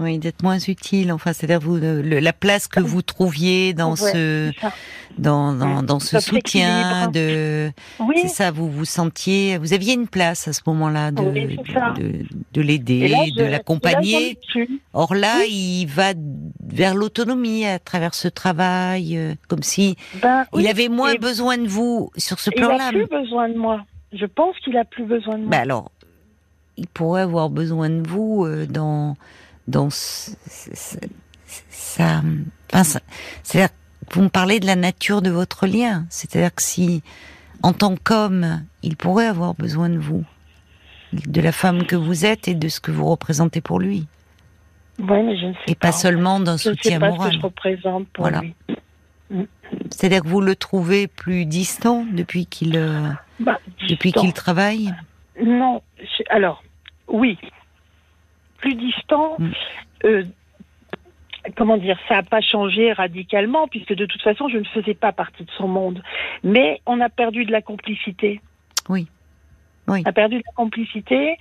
Oui, 0.00 0.18
d'être 0.18 0.42
moins 0.42 0.58
utile. 0.58 1.12
Enfin, 1.12 1.32
c'est-à-dire 1.32 1.60
vous 1.60 1.78
la 1.78 2.32
place 2.32 2.66
que 2.66 2.80
vous 2.80 3.02
trouviez 3.02 3.74
dans 3.74 3.94
ce 3.96 4.50
dans, 5.18 5.52
dans, 5.52 5.82
dans 5.82 6.00
ce 6.00 6.18
soutien 6.18 7.08
de 7.08 7.70
c'est 8.16 8.28
ça 8.28 8.50
vous 8.50 8.68
vous 8.68 8.84
sentiez 8.84 9.58
vous 9.58 9.72
aviez 9.72 9.94
une 9.94 10.08
place 10.08 10.48
à 10.48 10.52
ce 10.52 10.60
moment-là 10.66 11.12
de 11.12 11.22
de, 11.22 12.24
de 12.52 12.60
l'aider 12.60 13.30
de 13.36 13.44
l'accompagner. 13.44 14.38
or 14.92 15.14
là 15.14 15.44
il 15.48 15.86
va 15.86 16.14
vers 16.66 16.94
l'autonomie 16.94 17.64
à 17.64 17.78
travers 17.78 18.14
ce 18.14 18.28
travail 18.28 19.16
euh, 19.16 19.34
comme 19.48 19.62
si 19.62 19.96
ben, 20.20 20.44
il 20.56 20.66
avait 20.66 20.88
moins 20.88 21.14
besoin 21.14 21.58
de 21.58 21.68
vous 21.68 22.10
sur 22.16 22.40
ce 22.40 22.50
plan-là 22.50 22.90
il 22.92 23.00
a 23.02 23.06
plus 23.06 23.06
besoin 23.06 23.48
de 23.48 23.56
moi. 23.56 23.84
Je 24.12 24.26
pense 24.26 24.58
qu'il 24.60 24.76
a 24.76 24.84
plus 24.84 25.04
besoin 25.04 25.34
de 25.36 25.42
moi. 25.42 25.50
Ben 25.50 25.60
alors 25.60 25.90
il 26.76 26.88
pourrait 26.88 27.22
avoir 27.22 27.50
besoin 27.50 27.88
de 27.88 28.06
vous 28.06 28.44
euh, 28.44 28.66
dans 28.66 29.16
dans 29.66 29.88
ça. 29.90 30.32
Enfin, 32.72 33.00
c'est-à-dire 33.42 33.68
vous 34.12 34.22
me 34.22 34.28
parlez 34.28 34.60
de 34.60 34.66
la 34.66 34.76
nature 34.76 35.22
de 35.22 35.30
votre 35.30 35.66
lien. 35.66 36.04
C'est-à-dire 36.10 36.54
que 36.54 36.62
si, 36.62 37.02
en 37.62 37.72
tant 37.72 37.94
qu'homme, 37.96 38.64
il 38.82 38.96
pourrait 38.96 39.26
avoir 39.26 39.54
besoin 39.54 39.88
de 39.88 39.98
vous, 39.98 40.24
de 41.12 41.40
la 41.40 41.52
femme 41.52 41.84
que 41.84 41.96
vous 41.96 42.26
êtes 42.26 42.48
et 42.48 42.54
de 42.54 42.68
ce 42.68 42.80
que 42.80 42.90
vous 42.90 43.06
représentez 43.06 43.60
pour 43.60 43.78
lui. 43.78 44.06
Oui, 44.98 45.22
mais 45.22 45.36
je 45.38 45.46
ne 45.46 45.52
sais 45.54 45.72
et 45.72 45.74
pas, 45.74 45.92
seulement 45.92 46.38
d'un 46.38 46.56
soutien 46.56 46.92
sais 46.92 46.98
pas 46.98 47.10
moral. 47.10 47.30
Ce 47.30 47.36
que 47.36 47.40
je 47.40 47.46
représente 47.46 48.08
pour 48.08 48.24
voilà. 48.24 48.40
lui. 48.40 48.54
C'est-à-dire 49.90 50.22
que 50.22 50.28
vous 50.28 50.40
le 50.40 50.54
trouvez 50.54 51.08
plus 51.08 51.46
distant 51.46 52.04
depuis 52.12 52.46
qu'il 52.46 52.76
euh, 52.76 53.08
bah, 53.40 53.58
depuis 53.88 54.12
qu'il 54.12 54.32
travaille? 54.32 54.94
Non, 55.42 55.82
alors 56.28 56.62
oui, 57.08 57.38
plus 58.64 58.74
distant. 58.74 59.36
Mm. 59.38 59.50
Euh, 60.04 60.24
comment 61.56 61.76
dire, 61.76 61.98
ça 62.08 62.16
n'a 62.16 62.22
pas 62.22 62.40
changé 62.40 62.92
radicalement, 62.92 63.68
puisque 63.68 63.94
de 63.94 64.06
toute 64.06 64.22
façon, 64.22 64.48
je 64.48 64.56
ne 64.56 64.64
faisais 64.64 64.94
pas 64.94 65.12
partie 65.12 65.44
de 65.44 65.50
son 65.58 65.68
monde. 65.68 66.02
Mais 66.42 66.80
on 66.86 67.00
a 67.00 67.10
perdu 67.10 67.44
de 67.44 67.52
la 67.52 67.60
complicité. 67.60 68.40
Oui. 68.88 69.06
oui. 69.88 70.02
On 70.04 70.08
a 70.08 70.12
perdu 70.12 70.38
de 70.38 70.42
la 70.46 70.52
complicité. 70.54 71.36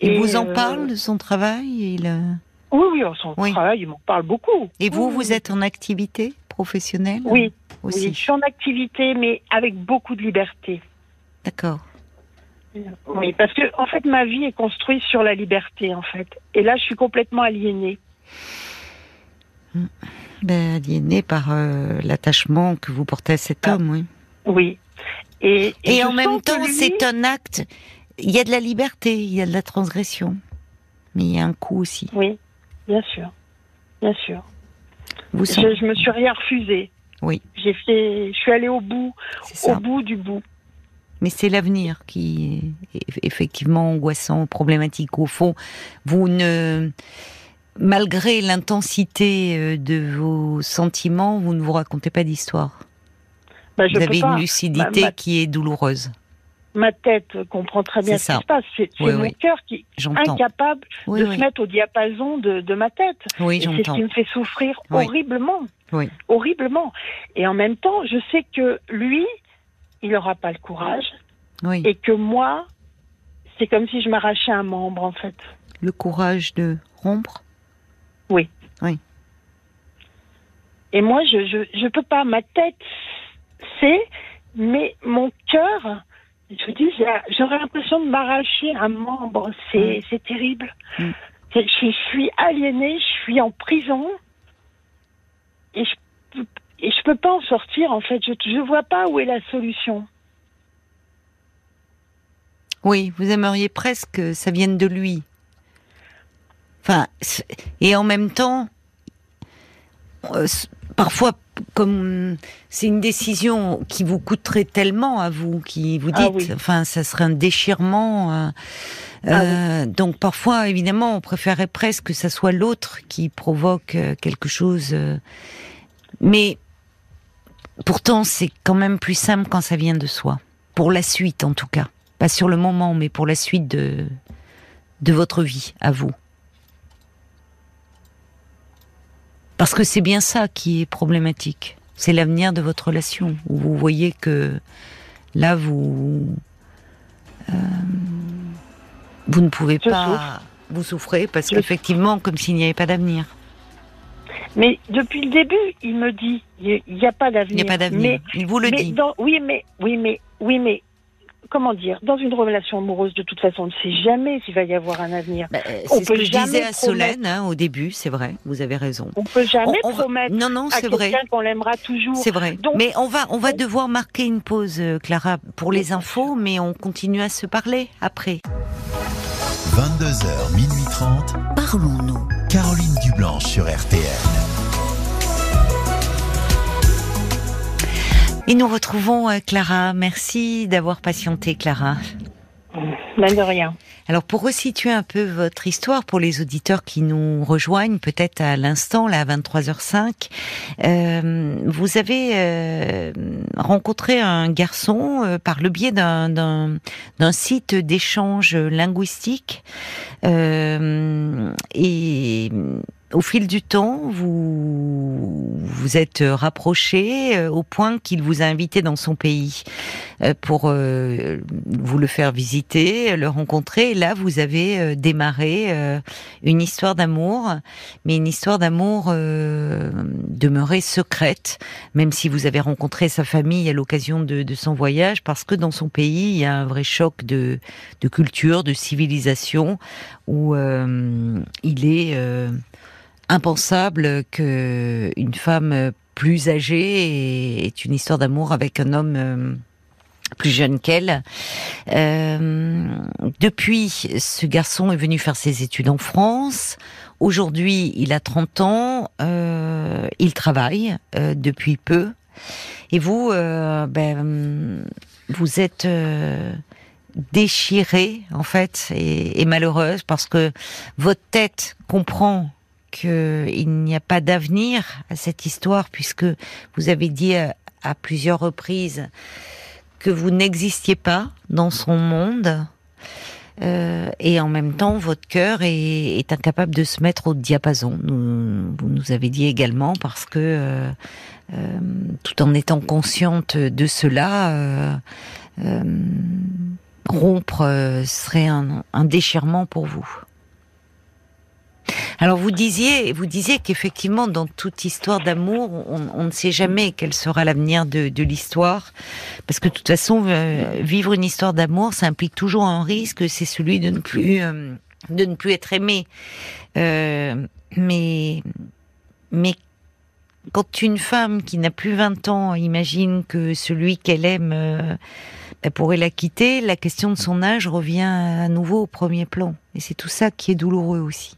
Il 0.00 0.18
vous 0.18 0.36
en 0.36 0.46
euh, 0.46 0.54
parle 0.54 0.86
de 0.86 0.94
son 0.94 1.18
travail 1.18 1.66
il, 1.66 2.06
euh, 2.06 2.32
Oui, 2.70 2.86
oui, 2.92 3.02
son 3.20 3.34
travail, 3.34 3.80
il 3.80 3.88
m'en 3.88 4.00
parle 4.06 4.22
beaucoup. 4.22 4.70
Et 4.78 4.88
vous, 4.88 5.10
vous 5.10 5.32
êtes 5.32 5.50
en 5.50 5.60
activité 5.60 6.32
professionnelle 6.48 7.22
oui. 7.24 7.52
aussi 7.82 8.06
oui, 8.06 8.14
je 8.14 8.18
suis 8.18 8.30
en 8.30 8.40
activité, 8.40 9.14
mais 9.14 9.42
avec 9.50 9.74
beaucoup 9.74 10.14
de 10.14 10.22
liberté. 10.22 10.80
D'accord. 11.44 11.80
Oui, 13.06 13.32
parce 13.32 13.52
que 13.52 13.62
en 13.78 13.86
fait, 13.86 14.04
ma 14.04 14.24
vie 14.24 14.44
est 14.44 14.52
construite 14.52 15.02
sur 15.02 15.22
la 15.22 15.34
liberté, 15.34 15.94
en 15.94 16.02
fait. 16.02 16.28
Et 16.54 16.62
là, 16.62 16.76
je 16.76 16.82
suis 16.82 16.94
complètement 16.94 17.42
aliénée. 17.42 17.98
Ben, 20.42 20.76
aliénée 20.76 21.22
par 21.22 21.50
euh, 21.50 21.98
l'attachement 22.02 22.76
que 22.76 22.92
vous 22.92 23.04
portez 23.04 23.34
à 23.34 23.36
cet 23.36 23.66
ah. 23.66 23.74
homme, 23.74 23.90
oui. 23.90 24.04
Oui. 24.46 24.78
Et, 25.40 25.74
et, 25.84 26.04
en 26.04 26.12
même 26.12 26.40
temps, 26.40 26.64
c'est 26.64 27.02
un 27.02 27.24
acte. 27.24 27.64
Il 28.18 28.30
y 28.30 28.38
a 28.38 28.44
de 28.44 28.50
la 28.50 28.60
liberté, 28.60 29.14
il 29.14 29.34
y 29.34 29.40
a 29.40 29.46
de 29.46 29.52
la 29.52 29.62
transgression, 29.62 30.36
mais 31.14 31.24
il 31.24 31.34
y 31.36 31.40
a 31.40 31.44
un 31.44 31.54
coût 31.54 31.80
aussi. 31.80 32.10
Oui, 32.12 32.38
bien 32.86 33.02
sûr, 33.02 33.32
bien 34.02 34.12
sûr. 34.14 34.44
Vous 35.32 35.46
je, 35.46 35.74
je 35.74 35.86
me 35.86 35.94
suis 35.94 36.10
rien 36.10 36.32
refusé. 36.32 36.90
Oui. 37.22 37.42
J'ai 37.54 37.72
fait, 37.72 38.32
je 38.32 38.38
suis 38.38 38.52
allée 38.52 38.68
au 38.68 38.80
bout, 38.80 39.14
au 39.64 39.74
bout 39.76 40.02
du 40.02 40.16
bout. 40.16 40.42
Mais 41.20 41.30
c'est 41.30 41.48
l'avenir 41.48 42.02
qui 42.06 42.74
est 42.94 43.00
effectivement 43.22 43.92
angoissant, 43.92 44.46
problématique. 44.46 45.18
Au 45.18 45.26
fond, 45.26 45.54
vous 46.06 46.28
ne, 46.28 46.90
malgré 47.78 48.40
l'intensité 48.40 49.56
euh, 49.56 49.76
de 49.76 50.14
vos 50.16 50.62
sentiments, 50.62 51.38
vous 51.38 51.54
ne 51.54 51.60
vous 51.60 51.72
racontez 51.72 52.10
pas 52.10 52.24
d'histoire. 52.24 52.78
Bah, 53.76 53.84
vous 53.92 54.02
avez 54.02 54.20
une 54.20 54.36
lucidité 54.36 55.06
qui 55.16 55.40
est 55.40 55.46
douloureuse. 55.46 56.10
Ma 56.74 56.92
tête 56.92 57.36
comprend 57.48 57.82
très 57.82 58.00
bien 58.00 58.16
ce 58.16 58.32
qui 58.32 58.38
se 58.38 58.46
passe. 58.46 58.64
C'est 58.76 58.90
mon 59.00 59.30
cœur 59.30 59.56
qui 59.66 59.74
est 59.98 60.06
incapable 60.06 60.86
de 61.08 61.16
se 61.16 61.40
mettre 61.40 61.62
au 61.62 61.66
diapason 61.66 62.38
de, 62.38 62.74
ma 62.74 62.90
tête. 62.90 63.16
Oui, 63.40 63.60
c'est 63.60 63.84
ce 63.84 63.92
qui 63.92 64.02
me 64.02 64.08
fait 64.08 64.26
souffrir 64.32 64.80
horriblement. 64.90 65.62
Horriblement. 66.28 66.92
Et 67.34 67.46
en 67.46 67.54
même 67.54 67.76
temps, 67.76 68.04
je 68.04 68.18
sais 68.30 68.44
que 68.54 68.78
lui, 68.88 69.26
il 70.02 70.10
n'aura 70.10 70.34
pas 70.34 70.52
le 70.52 70.58
courage. 70.58 71.06
Et 71.84 71.94
que 71.94 72.12
moi, 72.12 72.66
c'est 73.58 73.66
comme 73.66 73.86
si 73.88 74.00
je 74.00 74.08
m'arrachais 74.08 74.52
un 74.52 74.62
membre, 74.62 75.02
en 75.02 75.12
fait. 75.12 75.34
Le 75.82 75.92
courage 75.92 76.54
de 76.54 76.78
rompre 76.96 77.42
Oui. 78.30 78.48
Oui. 78.80 78.98
Et 80.92 81.02
moi, 81.02 81.22
je, 81.24 81.46
je, 81.46 81.78
je 81.78 81.88
peux 81.88 82.02
pas. 82.02 82.24
Ma 82.24 82.42
tête 82.42 82.76
c'est, 83.80 84.08
mais 84.54 84.96
mon 85.04 85.30
cœur, 85.50 86.02
je 86.50 86.70
dis, 86.72 86.90
j'aurais 87.38 87.58
l'impression 87.58 88.04
de 88.04 88.10
m'arracher 88.10 88.74
un 88.76 88.88
membre. 88.88 89.50
C'est, 89.72 90.00
c'est 90.08 90.22
terrible. 90.22 90.74
Je, 90.98 91.06
je, 91.54 91.90
suis 92.10 92.30
aliénée, 92.36 92.98
je 92.98 93.22
suis 93.22 93.40
en 93.40 93.50
prison. 93.50 94.10
Et 95.74 95.84
je 95.84 96.40
et 96.82 96.90
je 96.90 97.02
peux 97.04 97.16
pas 97.16 97.32
en 97.32 97.40
sortir 97.42 97.92
en 97.92 98.00
fait. 98.00 98.20
Je 98.24 98.32
ne 98.50 98.66
vois 98.66 98.82
pas 98.82 99.06
où 99.08 99.18
est 99.20 99.24
la 99.24 99.40
solution. 99.50 100.06
Oui, 102.82 103.12
vous 103.18 103.30
aimeriez 103.30 103.68
presque 103.68 104.10
que 104.12 104.32
ça 104.32 104.50
vienne 104.50 104.78
de 104.78 104.86
lui. 104.86 105.22
Enfin, 106.82 107.06
et 107.80 107.94
en 107.94 108.04
même 108.04 108.30
temps, 108.30 108.68
euh, 110.34 110.46
parfois, 110.96 111.32
comme 111.74 112.38
c'est 112.70 112.86
une 112.86 113.00
décision 113.00 113.84
qui 113.86 114.02
vous 114.02 114.18
coûterait 114.18 114.64
tellement 114.64 115.20
à 115.20 115.28
vous, 115.28 115.60
qui 115.60 115.98
vous 115.98 116.10
ah 116.14 116.30
dites, 116.30 116.52
enfin, 116.54 116.84
ça 116.84 117.04
serait 117.04 117.24
un 117.24 117.30
déchirement. 117.30 118.32
Euh, 118.32 118.48
ah 119.26 119.40
euh, 119.42 119.86
donc 119.86 120.16
parfois, 120.16 120.68
évidemment, 120.68 121.16
on 121.16 121.20
préférerait 121.20 121.66
presque 121.66 122.04
que 122.04 122.12
ça 122.14 122.30
soit 122.30 122.52
l'autre 122.52 123.00
qui 123.08 123.28
provoque 123.28 123.96
quelque 124.22 124.48
chose. 124.48 124.96
mais 126.22 126.56
Pourtant, 127.84 128.24
c'est 128.24 128.50
quand 128.64 128.74
même 128.74 128.98
plus 128.98 129.14
simple 129.14 129.48
quand 129.48 129.60
ça 129.60 129.76
vient 129.76 129.94
de 129.94 130.06
soi. 130.06 130.40
Pour 130.74 130.92
la 130.92 131.02
suite, 131.02 131.44
en 131.44 131.54
tout 131.54 131.66
cas. 131.66 131.88
Pas 132.18 132.28
sur 132.28 132.48
le 132.48 132.56
moment, 132.56 132.94
mais 132.94 133.08
pour 133.08 133.26
la 133.26 133.34
suite 133.34 133.66
de, 133.66 134.06
de 135.00 135.12
votre 135.12 135.42
vie, 135.42 135.74
à 135.80 135.90
vous. 135.90 136.12
Parce 139.56 139.74
que 139.74 139.84
c'est 139.84 140.00
bien 140.00 140.20
ça 140.20 140.48
qui 140.48 140.82
est 140.82 140.86
problématique. 140.86 141.76
C'est 141.96 142.12
l'avenir 142.12 142.52
de 142.52 142.62
votre 142.62 142.88
relation. 142.88 143.36
Où 143.48 143.58
vous 143.58 143.76
voyez 143.76 144.12
que 144.12 144.58
là, 145.34 145.54
vous. 145.54 146.34
Euh, 147.50 147.52
vous 149.28 149.40
ne 149.40 149.48
pouvez 149.48 149.78
pas. 149.78 150.42
Vous 150.70 150.82
souffrez 150.82 151.26
parce 151.26 151.48
qu'effectivement, 151.48 152.18
comme 152.18 152.38
s'il 152.38 152.54
n'y 152.54 152.64
avait 152.64 152.74
pas 152.74 152.86
d'avenir. 152.86 153.26
Mais 154.56 154.78
depuis 154.88 155.22
le 155.22 155.30
début, 155.30 155.54
il 155.82 155.96
me 155.96 156.12
dit, 156.12 156.42
il 156.60 156.82
n'y 156.88 157.06
a 157.06 157.12
pas 157.12 157.30
d'avenir. 157.30 157.50
Il 157.50 157.56
n'y 157.56 157.62
a 157.62 157.72
pas 157.72 157.78
d'avenir. 157.78 158.20
Il 158.34 158.46
vous 158.46 158.58
le 158.58 158.70
dit. 158.70 158.94
oui, 159.18 159.40
mais, 159.40 159.64
oui, 159.80 159.96
mais, 159.96 160.20
oui, 160.40 160.58
mais 160.58 160.82
comment 161.50 161.74
dire, 161.74 161.98
dans 162.02 162.16
une 162.16 162.32
relation 162.32 162.78
amoureuse, 162.78 163.12
de 163.14 163.22
toute 163.22 163.40
façon, 163.40 163.64
on 163.64 163.66
ne 163.66 163.72
sait 163.82 164.02
jamais 164.02 164.40
s'il 164.44 164.54
va 164.54 164.62
y 164.62 164.74
avoir 164.74 165.00
un 165.00 165.12
avenir. 165.12 165.48
Bah, 165.50 165.58
c'est 165.64 166.04
ce 166.04 166.12
que 166.12 166.24
je 166.24 166.30
disais 166.30 166.62
à 166.62 166.72
Solène 166.72 167.26
hein, 167.26 167.44
au 167.46 167.54
début, 167.54 167.90
c'est 167.90 168.08
vrai, 168.08 168.34
vous 168.46 168.62
avez 168.62 168.76
raison. 168.76 169.10
On 169.16 169.24
peut 169.24 169.44
jamais 169.44 169.78
promettre 169.82 170.34
non, 170.34 170.48
non, 170.48 170.68
c'est 170.70 170.88
vrai. 170.88 171.12
qu'on 171.30 171.40
l'aimera 171.40 171.76
toujours. 171.76 172.16
C'est 172.16 172.30
vrai. 172.30 172.56
mais 172.76 172.92
on 172.96 173.08
va, 173.08 173.26
on 173.30 173.38
va 173.38 173.52
devoir 173.52 173.88
marquer 173.88 174.24
une 174.24 174.40
pause, 174.40 174.80
euh, 174.80 174.98
Clara, 174.98 175.38
pour 175.56 175.72
les 175.72 175.92
infos, 175.92 176.34
mais 176.36 176.60
on 176.60 176.72
continue 176.72 177.20
à 177.20 177.28
se 177.28 177.46
parler 177.46 177.88
après. 178.00 178.40
22h, 179.74 180.54
minuit 180.54 180.84
30. 180.90 181.34
Parlons-nous. 181.56 182.39
Caroline 182.50 182.96
Dublanche 183.04 183.44
sur 183.44 183.66
RTN. 183.66 184.00
Et 188.48 188.56
nous 188.56 188.66
retrouvons 188.66 189.30
euh, 189.30 189.38
Clara. 189.46 189.92
Merci 189.92 190.66
d'avoir 190.66 191.00
patienté, 191.00 191.54
Clara. 191.54 191.94
De 192.74 193.42
rien. 193.42 193.74
Alors 194.06 194.22
pour 194.22 194.42
resituer 194.42 194.90
un 194.92 195.02
peu 195.02 195.24
votre 195.24 195.66
histoire 195.66 196.04
pour 196.04 196.20
les 196.20 196.40
auditeurs 196.40 196.84
qui 196.84 197.02
nous 197.02 197.44
rejoignent 197.44 197.98
peut-être 197.98 198.40
à 198.40 198.56
l'instant 198.56 199.08
là 199.08 199.20
à 199.20 199.24
23h05, 199.24 200.30
euh, 200.84 201.56
vous 201.66 201.98
avez 201.98 202.30
euh, 202.34 203.12
rencontré 203.56 204.20
un 204.20 204.48
garçon 204.50 205.22
euh, 205.24 205.38
par 205.38 205.60
le 205.60 205.68
biais 205.68 205.90
d'un 205.90 206.78
site 207.32 207.74
d'échange 207.74 208.54
linguistique 208.56 209.64
et 210.22 210.30
au 213.12 213.20
fil 213.20 213.46
du 213.46 213.62
temps, 213.62 214.02
vous 214.08 215.50
vous 215.80 215.96
êtes 215.96 216.22
rapproché 216.22 217.36
euh, 217.36 217.50
au 217.50 217.62
point 217.62 217.98
qu'il 217.98 218.22
vous 218.22 218.42
a 218.42 218.44
invité 218.44 218.82
dans 218.82 218.96
son 218.96 219.14
pays 219.14 219.62
euh, 220.22 220.34
pour 220.40 220.64
euh, 220.66 221.38
vous 221.66 221.98
le 221.98 222.06
faire 222.06 222.32
visiter, 222.32 223.16
le 223.16 223.28
rencontrer. 223.28 223.90
Et 223.90 223.94
là, 223.94 224.14
vous 224.14 224.38
avez 224.38 224.94
démarré 224.96 226.00
une 226.42 226.60
histoire 226.60 226.94
d'amour, 226.94 227.54
mais 228.04 228.16
une 228.16 228.26
histoire 228.26 228.58
d'amour 228.58 229.06
demeurée 229.06 230.80
secrète, 230.80 231.58
même 231.94 232.12
si 232.12 232.28
vous 232.28 232.46
avez 232.46 232.60
rencontré 232.60 233.08
sa 233.08 233.24
famille 233.24 233.68
à 233.68 233.72
l'occasion 233.72 234.20
de, 234.20 234.42
de, 234.42 234.54
son 234.54 234.74
voyage, 234.74 235.22
parce 235.22 235.44
que 235.44 235.54
dans 235.54 235.70
son 235.70 235.88
pays, 235.88 236.30
il 236.32 236.36
y 236.36 236.44
a 236.44 236.54
un 236.54 236.66
vrai 236.66 236.84
choc 236.84 237.24
de, 237.24 237.58
de 238.00 238.08
culture, 238.08 238.64
de 238.64 238.72
civilisation, 238.72 239.78
où 240.26 240.54
il 240.54 241.84
est 241.84 242.16
impensable 243.30 244.24
que 244.30 245.10
une 245.16 245.34
femme 245.34 245.92
plus 246.14 246.50
âgée 246.50 247.64
ait 247.64 247.68
une 247.68 247.94
histoire 247.94 248.18
d'amour 248.18 248.52
avec 248.52 248.78
un 248.78 248.92
homme 248.92 249.14
euh, 249.16 249.54
plus 250.36 250.50
jeune 250.50 250.78
qu'elle. 250.78 251.22
Euh, 251.92 252.88
depuis, 253.40 253.88
ce 253.88 254.44
garçon 254.44 254.92
est 254.92 254.96
venu 254.96 255.18
faire 255.18 255.34
ses 255.36 255.62
études 255.62 255.88
en 255.88 255.96
France. 255.96 256.76
Aujourd'hui, 257.20 257.94
il 257.96 258.12
a 258.12 258.20
30 258.20 258.60
ans. 258.60 259.10
Euh, 259.22 260.08
il 260.18 260.34
travaille 260.34 260.96
depuis 261.14 261.78
peu. 261.78 262.10
Et 262.92 262.98
vous, 262.98 263.30
ben, 263.30 264.84
vous 265.30 265.60
êtes 265.60 265.88
déchirée 267.32 268.22
en 268.32 268.42
fait 268.42 268.88
et 268.94 269.44
malheureuse 269.46 270.02
parce 270.02 270.26
que 270.26 270.52
votre 270.98 271.20
tête 271.30 271.76
comprend 271.88 272.50
qu'il 272.90 273.68
n'y 273.68 273.94
a 273.94 274.00
pas 274.00 274.20
d'avenir 274.20 275.02
à 275.10 275.16
cette 275.16 275.46
histoire 275.46 275.88
puisque 275.90 276.26
vous 276.76 276.88
avez 276.88 277.08
dit 277.08 277.34
à, 277.34 277.94
plusieurs 278.02 278.38
reprises 278.38 279.08
que 279.98 280.10
vous 280.10 280.30
n'existiez 280.30 280.96
pas 280.96 281.30
dans 281.48 281.70
son 281.70 281.96
monde. 281.96 282.66
Euh, 283.62 284.10
et 284.18 284.40
en 284.40 284.48
même 284.48 284.72
temps, 284.72 284.96
votre 284.96 285.26
cœur 285.28 285.58
est, 285.60 286.32
incapable 286.32 286.74
de 286.74 286.84
se 286.84 287.02
mettre 287.02 287.26
au 287.26 287.34
diapason. 287.34 287.98
vous 288.02 288.88
nous 288.88 289.12
avez 289.12 289.28
dit 289.28 289.46
également 289.46 289.92
parce 289.94 290.24
que, 290.24 290.38
euh, 290.38 290.90
euh, 291.52 291.78
tout 292.22 292.40
en 292.42 292.54
étant 292.54 292.80
consciente 292.80 293.56
de 293.56 293.86
cela, 293.86 295.00
rompre 297.08 298.02
serait 298.06 298.46
un 298.46 299.04
déchirement 299.04 299.66
pour 299.66 299.86
vous. 299.86 300.08
Alors 302.18 302.36
vous 302.36 302.50
disiez, 302.50 303.12
vous 303.12 303.26
disiez 303.26 303.58
qu'effectivement 303.58 304.28
dans 304.28 304.46
toute 304.46 304.84
histoire 304.84 305.20
d'amour, 305.20 305.86
on, 305.88 306.24
ne 306.24 306.30
sait 306.30 306.52
jamais 306.52 306.92
quel 306.92 307.14
sera 307.14 307.44
l'avenir 307.44 307.86
de, 307.86 308.22
l'histoire, 308.22 308.92
parce 309.46 309.58
que 309.60 309.68
de 309.68 309.74
toute 309.74 309.88
façon, 309.88 310.24
euh, 310.26 310.80
vivre 310.82 311.12
une 311.14 311.24
histoire 311.24 311.54
d'amour, 311.54 311.94
ça 311.94 312.06
implique 312.06 312.34
toujours 312.34 312.64
un 312.64 312.82
risque, 312.82 313.28
c'est 313.28 313.44
celui 313.44 313.80
de 313.80 313.90
ne 313.90 313.98
plus 314.00 314.42
euh, 314.42 314.74
de 315.08 315.24
ne 315.24 315.34
plus 315.34 315.52
être 315.52 315.72
aimé. 315.72 316.06
Euh, 316.76 317.46
mais 317.76 318.42
mais 319.32 319.54
quand 320.52 320.82
une 320.82 320.98
femme 320.98 321.42
qui 321.42 321.58
n'a 321.58 321.70
plus 321.70 321.94
20 321.94 322.28
ans 322.28 322.54
imagine 322.54 323.24
que 323.26 323.54
celui 323.54 323.96
qu'elle 323.96 324.24
aime 324.24 324.98
elle 325.62 325.70
pourrait 325.70 325.96
la 325.96 326.10
quitter, 326.10 326.60
la 326.60 326.76
question 326.76 327.10
de 327.10 327.16
son 327.16 327.42
âge 327.42 327.68
revient 327.68 328.00
à 328.00 328.48
nouveau 328.48 328.82
au 328.82 328.86
premier 328.86 329.26
plan. 329.26 329.54
Et 329.74 329.80
c'est 329.80 329.94
tout 329.94 330.08
ça 330.08 330.30
qui 330.30 330.52
est 330.52 330.54
douloureux 330.54 331.00
aussi 331.00 331.36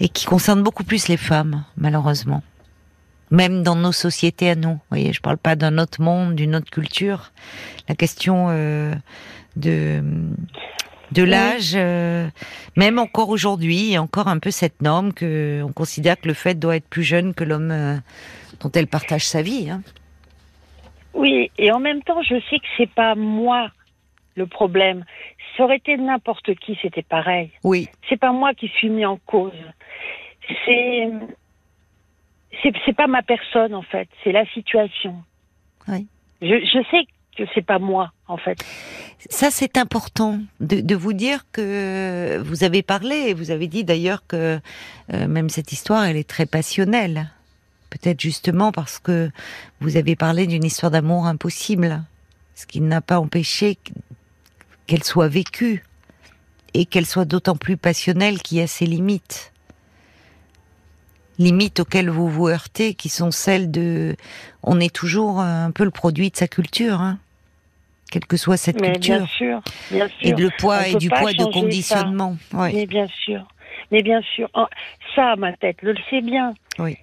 et 0.00 0.08
qui 0.08 0.26
concerne 0.26 0.62
beaucoup 0.62 0.84
plus 0.84 1.08
les 1.08 1.16
femmes, 1.16 1.64
malheureusement. 1.76 2.42
Même 3.30 3.62
dans 3.62 3.74
nos 3.74 3.92
sociétés 3.92 4.50
à 4.50 4.54
nous. 4.54 4.74
Vous 4.74 4.80
voyez, 4.90 5.12
je 5.12 5.20
parle 5.20 5.38
pas 5.38 5.56
d'un 5.56 5.78
autre 5.78 6.00
monde, 6.00 6.34
d'une 6.34 6.54
autre 6.54 6.70
culture. 6.70 7.32
La 7.88 7.94
question 7.94 8.46
euh, 8.50 8.94
de 9.56 10.02
de 11.12 11.22
l'âge, 11.22 11.72
euh, 11.74 12.28
même 12.76 12.98
encore 12.98 13.28
aujourd'hui, 13.28 13.76
il 13.76 13.90
y 13.92 13.96
a 13.96 14.02
encore 14.02 14.28
un 14.28 14.38
peu 14.38 14.50
cette 14.50 14.82
norme 14.82 15.12
que 15.12 15.62
on 15.62 15.72
considère 15.72 16.20
que 16.20 16.28
le 16.28 16.34
fait 16.34 16.54
doit 16.54 16.76
être 16.76 16.88
plus 16.88 17.04
jeune 17.04 17.34
que 17.34 17.44
l'homme 17.44 17.70
euh, 17.70 17.96
dont 18.60 18.70
elle 18.72 18.88
partage 18.88 19.24
sa 19.24 19.42
vie. 19.42 19.70
Hein. 19.70 19.82
Oui, 21.14 21.50
et 21.58 21.70
en 21.70 21.78
même 21.78 22.02
temps, 22.02 22.22
je 22.22 22.34
sais 22.50 22.58
que 22.58 22.66
c'est 22.76 22.90
pas 22.90 23.14
moi 23.14 23.70
le 24.34 24.46
problème. 24.46 25.04
Ça 25.56 25.64
aurait 25.64 25.76
été 25.76 25.96
n'importe 25.96 26.54
qui, 26.56 26.78
c'était 26.82 27.02
pareil. 27.02 27.50
Oui. 27.64 27.88
C'est 28.08 28.18
pas 28.18 28.32
moi 28.32 28.52
qui 28.54 28.68
suis 28.68 28.90
mis 28.90 29.06
en 29.06 29.16
cause. 29.16 29.52
C'est 30.64 31.10
c'est 32.62 32.96
pas 32.96 33.06
ma 33.06 33.22
personne 33.22 33.74
en 33.74 33.82
fait, 33.82 34.08
c'est 34.24 34.32
la 34.32 34.46
situation. 34.46 35.16
Oui. 35.88 36.06
Je, 36.40 36.46
je 36.46 36.82
sais 36.90 37.06
que 37.36 37.44
c'est 37.54 37.64
pas 37.64 37.78
moi 37.78 38.12
en 38.28 38.36
fait. 38.36 38.58
Ça 39.30 39.50
c'est 39.50 39.76
important 39.76 40.40
de, 40.60 40.80
de, 40.80 40.94
vous 40.94 41.12
dire 41.12 41.44
que 41.52 42.38
vous 42.44 42.64
avez 42.64 42.82
parlé 42.82 43.16
et 43.28 43.34
vous 43.34 43.50
avez 43.50 43.66
dit 43.66 43.84
d'ailleurs 43.84 44.26
que 44.26 44.58
euh, 45.12 45.28
même 45.28 45.48
cette 45.48 45.72
histoire 45.72 46.04
elle 46.04 46.16
est 46.16 46.28
très 46.28 46.46
passionnelle. 46.46 47.30
Peut-être 47.90 48.20
justement 48.20 48.72
parce 48.72 48.98
que 48.98 49.30
vous 49.80 49.96
avez 49.96 50.16
parlé 50.16 50.46
d'une 50.46 50.64
histoire 50.64 50.90
d'amour 50.90 51.26
impossible, 51.26 52.02
ce 52.54 52.66
qui 52.66 52.80
n'a 52.80 53.00
pas 53.00 53.20
empêché 53.20 53.78
qu'elle 54.86 55.04
soit 55.04 55.28
vécue 55.28 55.84
et 56.74 56.84
qu'elle 56.84 57.06
soit 57.06 57.24
d'autant 57.24 57.56
plus 57.56 57.76
passionnelle 57.76 58.38
qu'il 58.38 58.58
y 58.58 58.60
a 58.60 58.66
ses 58.66 58.86
limites. 58.86 59.52
Limites 61.38 61.80
auxquelles 61.80 62.08
vous 62.08 62.28
vous 62.28 62.48
heurtez, 62.48 62.94
qui 62.94 63.08
sont 63.08 63.30
celles 63.30 63.70
de... 63.70 64.16
On 64.62 64.80
est 64.80 64.94
toujours 64.94 65.40
un 65.40 65.70
peu 65.70 65.84
le 65.84 65.90
produit 65.90 66.30
de 66.30 66.36
sa 66.36 66.48
culture, 66.48 67.00
hein 67.00 67.18
quelle 68.10 68.26
que 68.26 68.36
soit 68.36 68.56
cette 68.56 68.80
culture. 68.80 69.16
Bien 69.16 69.26
sûr, 69.26 69.60
bien 69.90 70.08
sûr. 70.08 70.16
Et 70.20 70.32
le 70.32 70.50
poids 70.58 70.86
et 70.86 70.94
du 70.94 71.08
poids 71.08 71.32
de 71.32 71.44
conditionnement. 71.44 72.36
Mais 72.52 72.86
bien 72.86 73.08
sûr. 73.08 73.46
Mais 73.90 74.02
bien 74.02 74.20
sûr. 74.22 74.48
Oh, 74.54 74.66
ça, 75.14 75.36
ma 75.36 75.52
tête, 75.52 75.78
je 75.82 75.88
le 75.88 75.98
sais 76.10 76.20
bien. 76.20 76.54
Oui. 76.78 76.96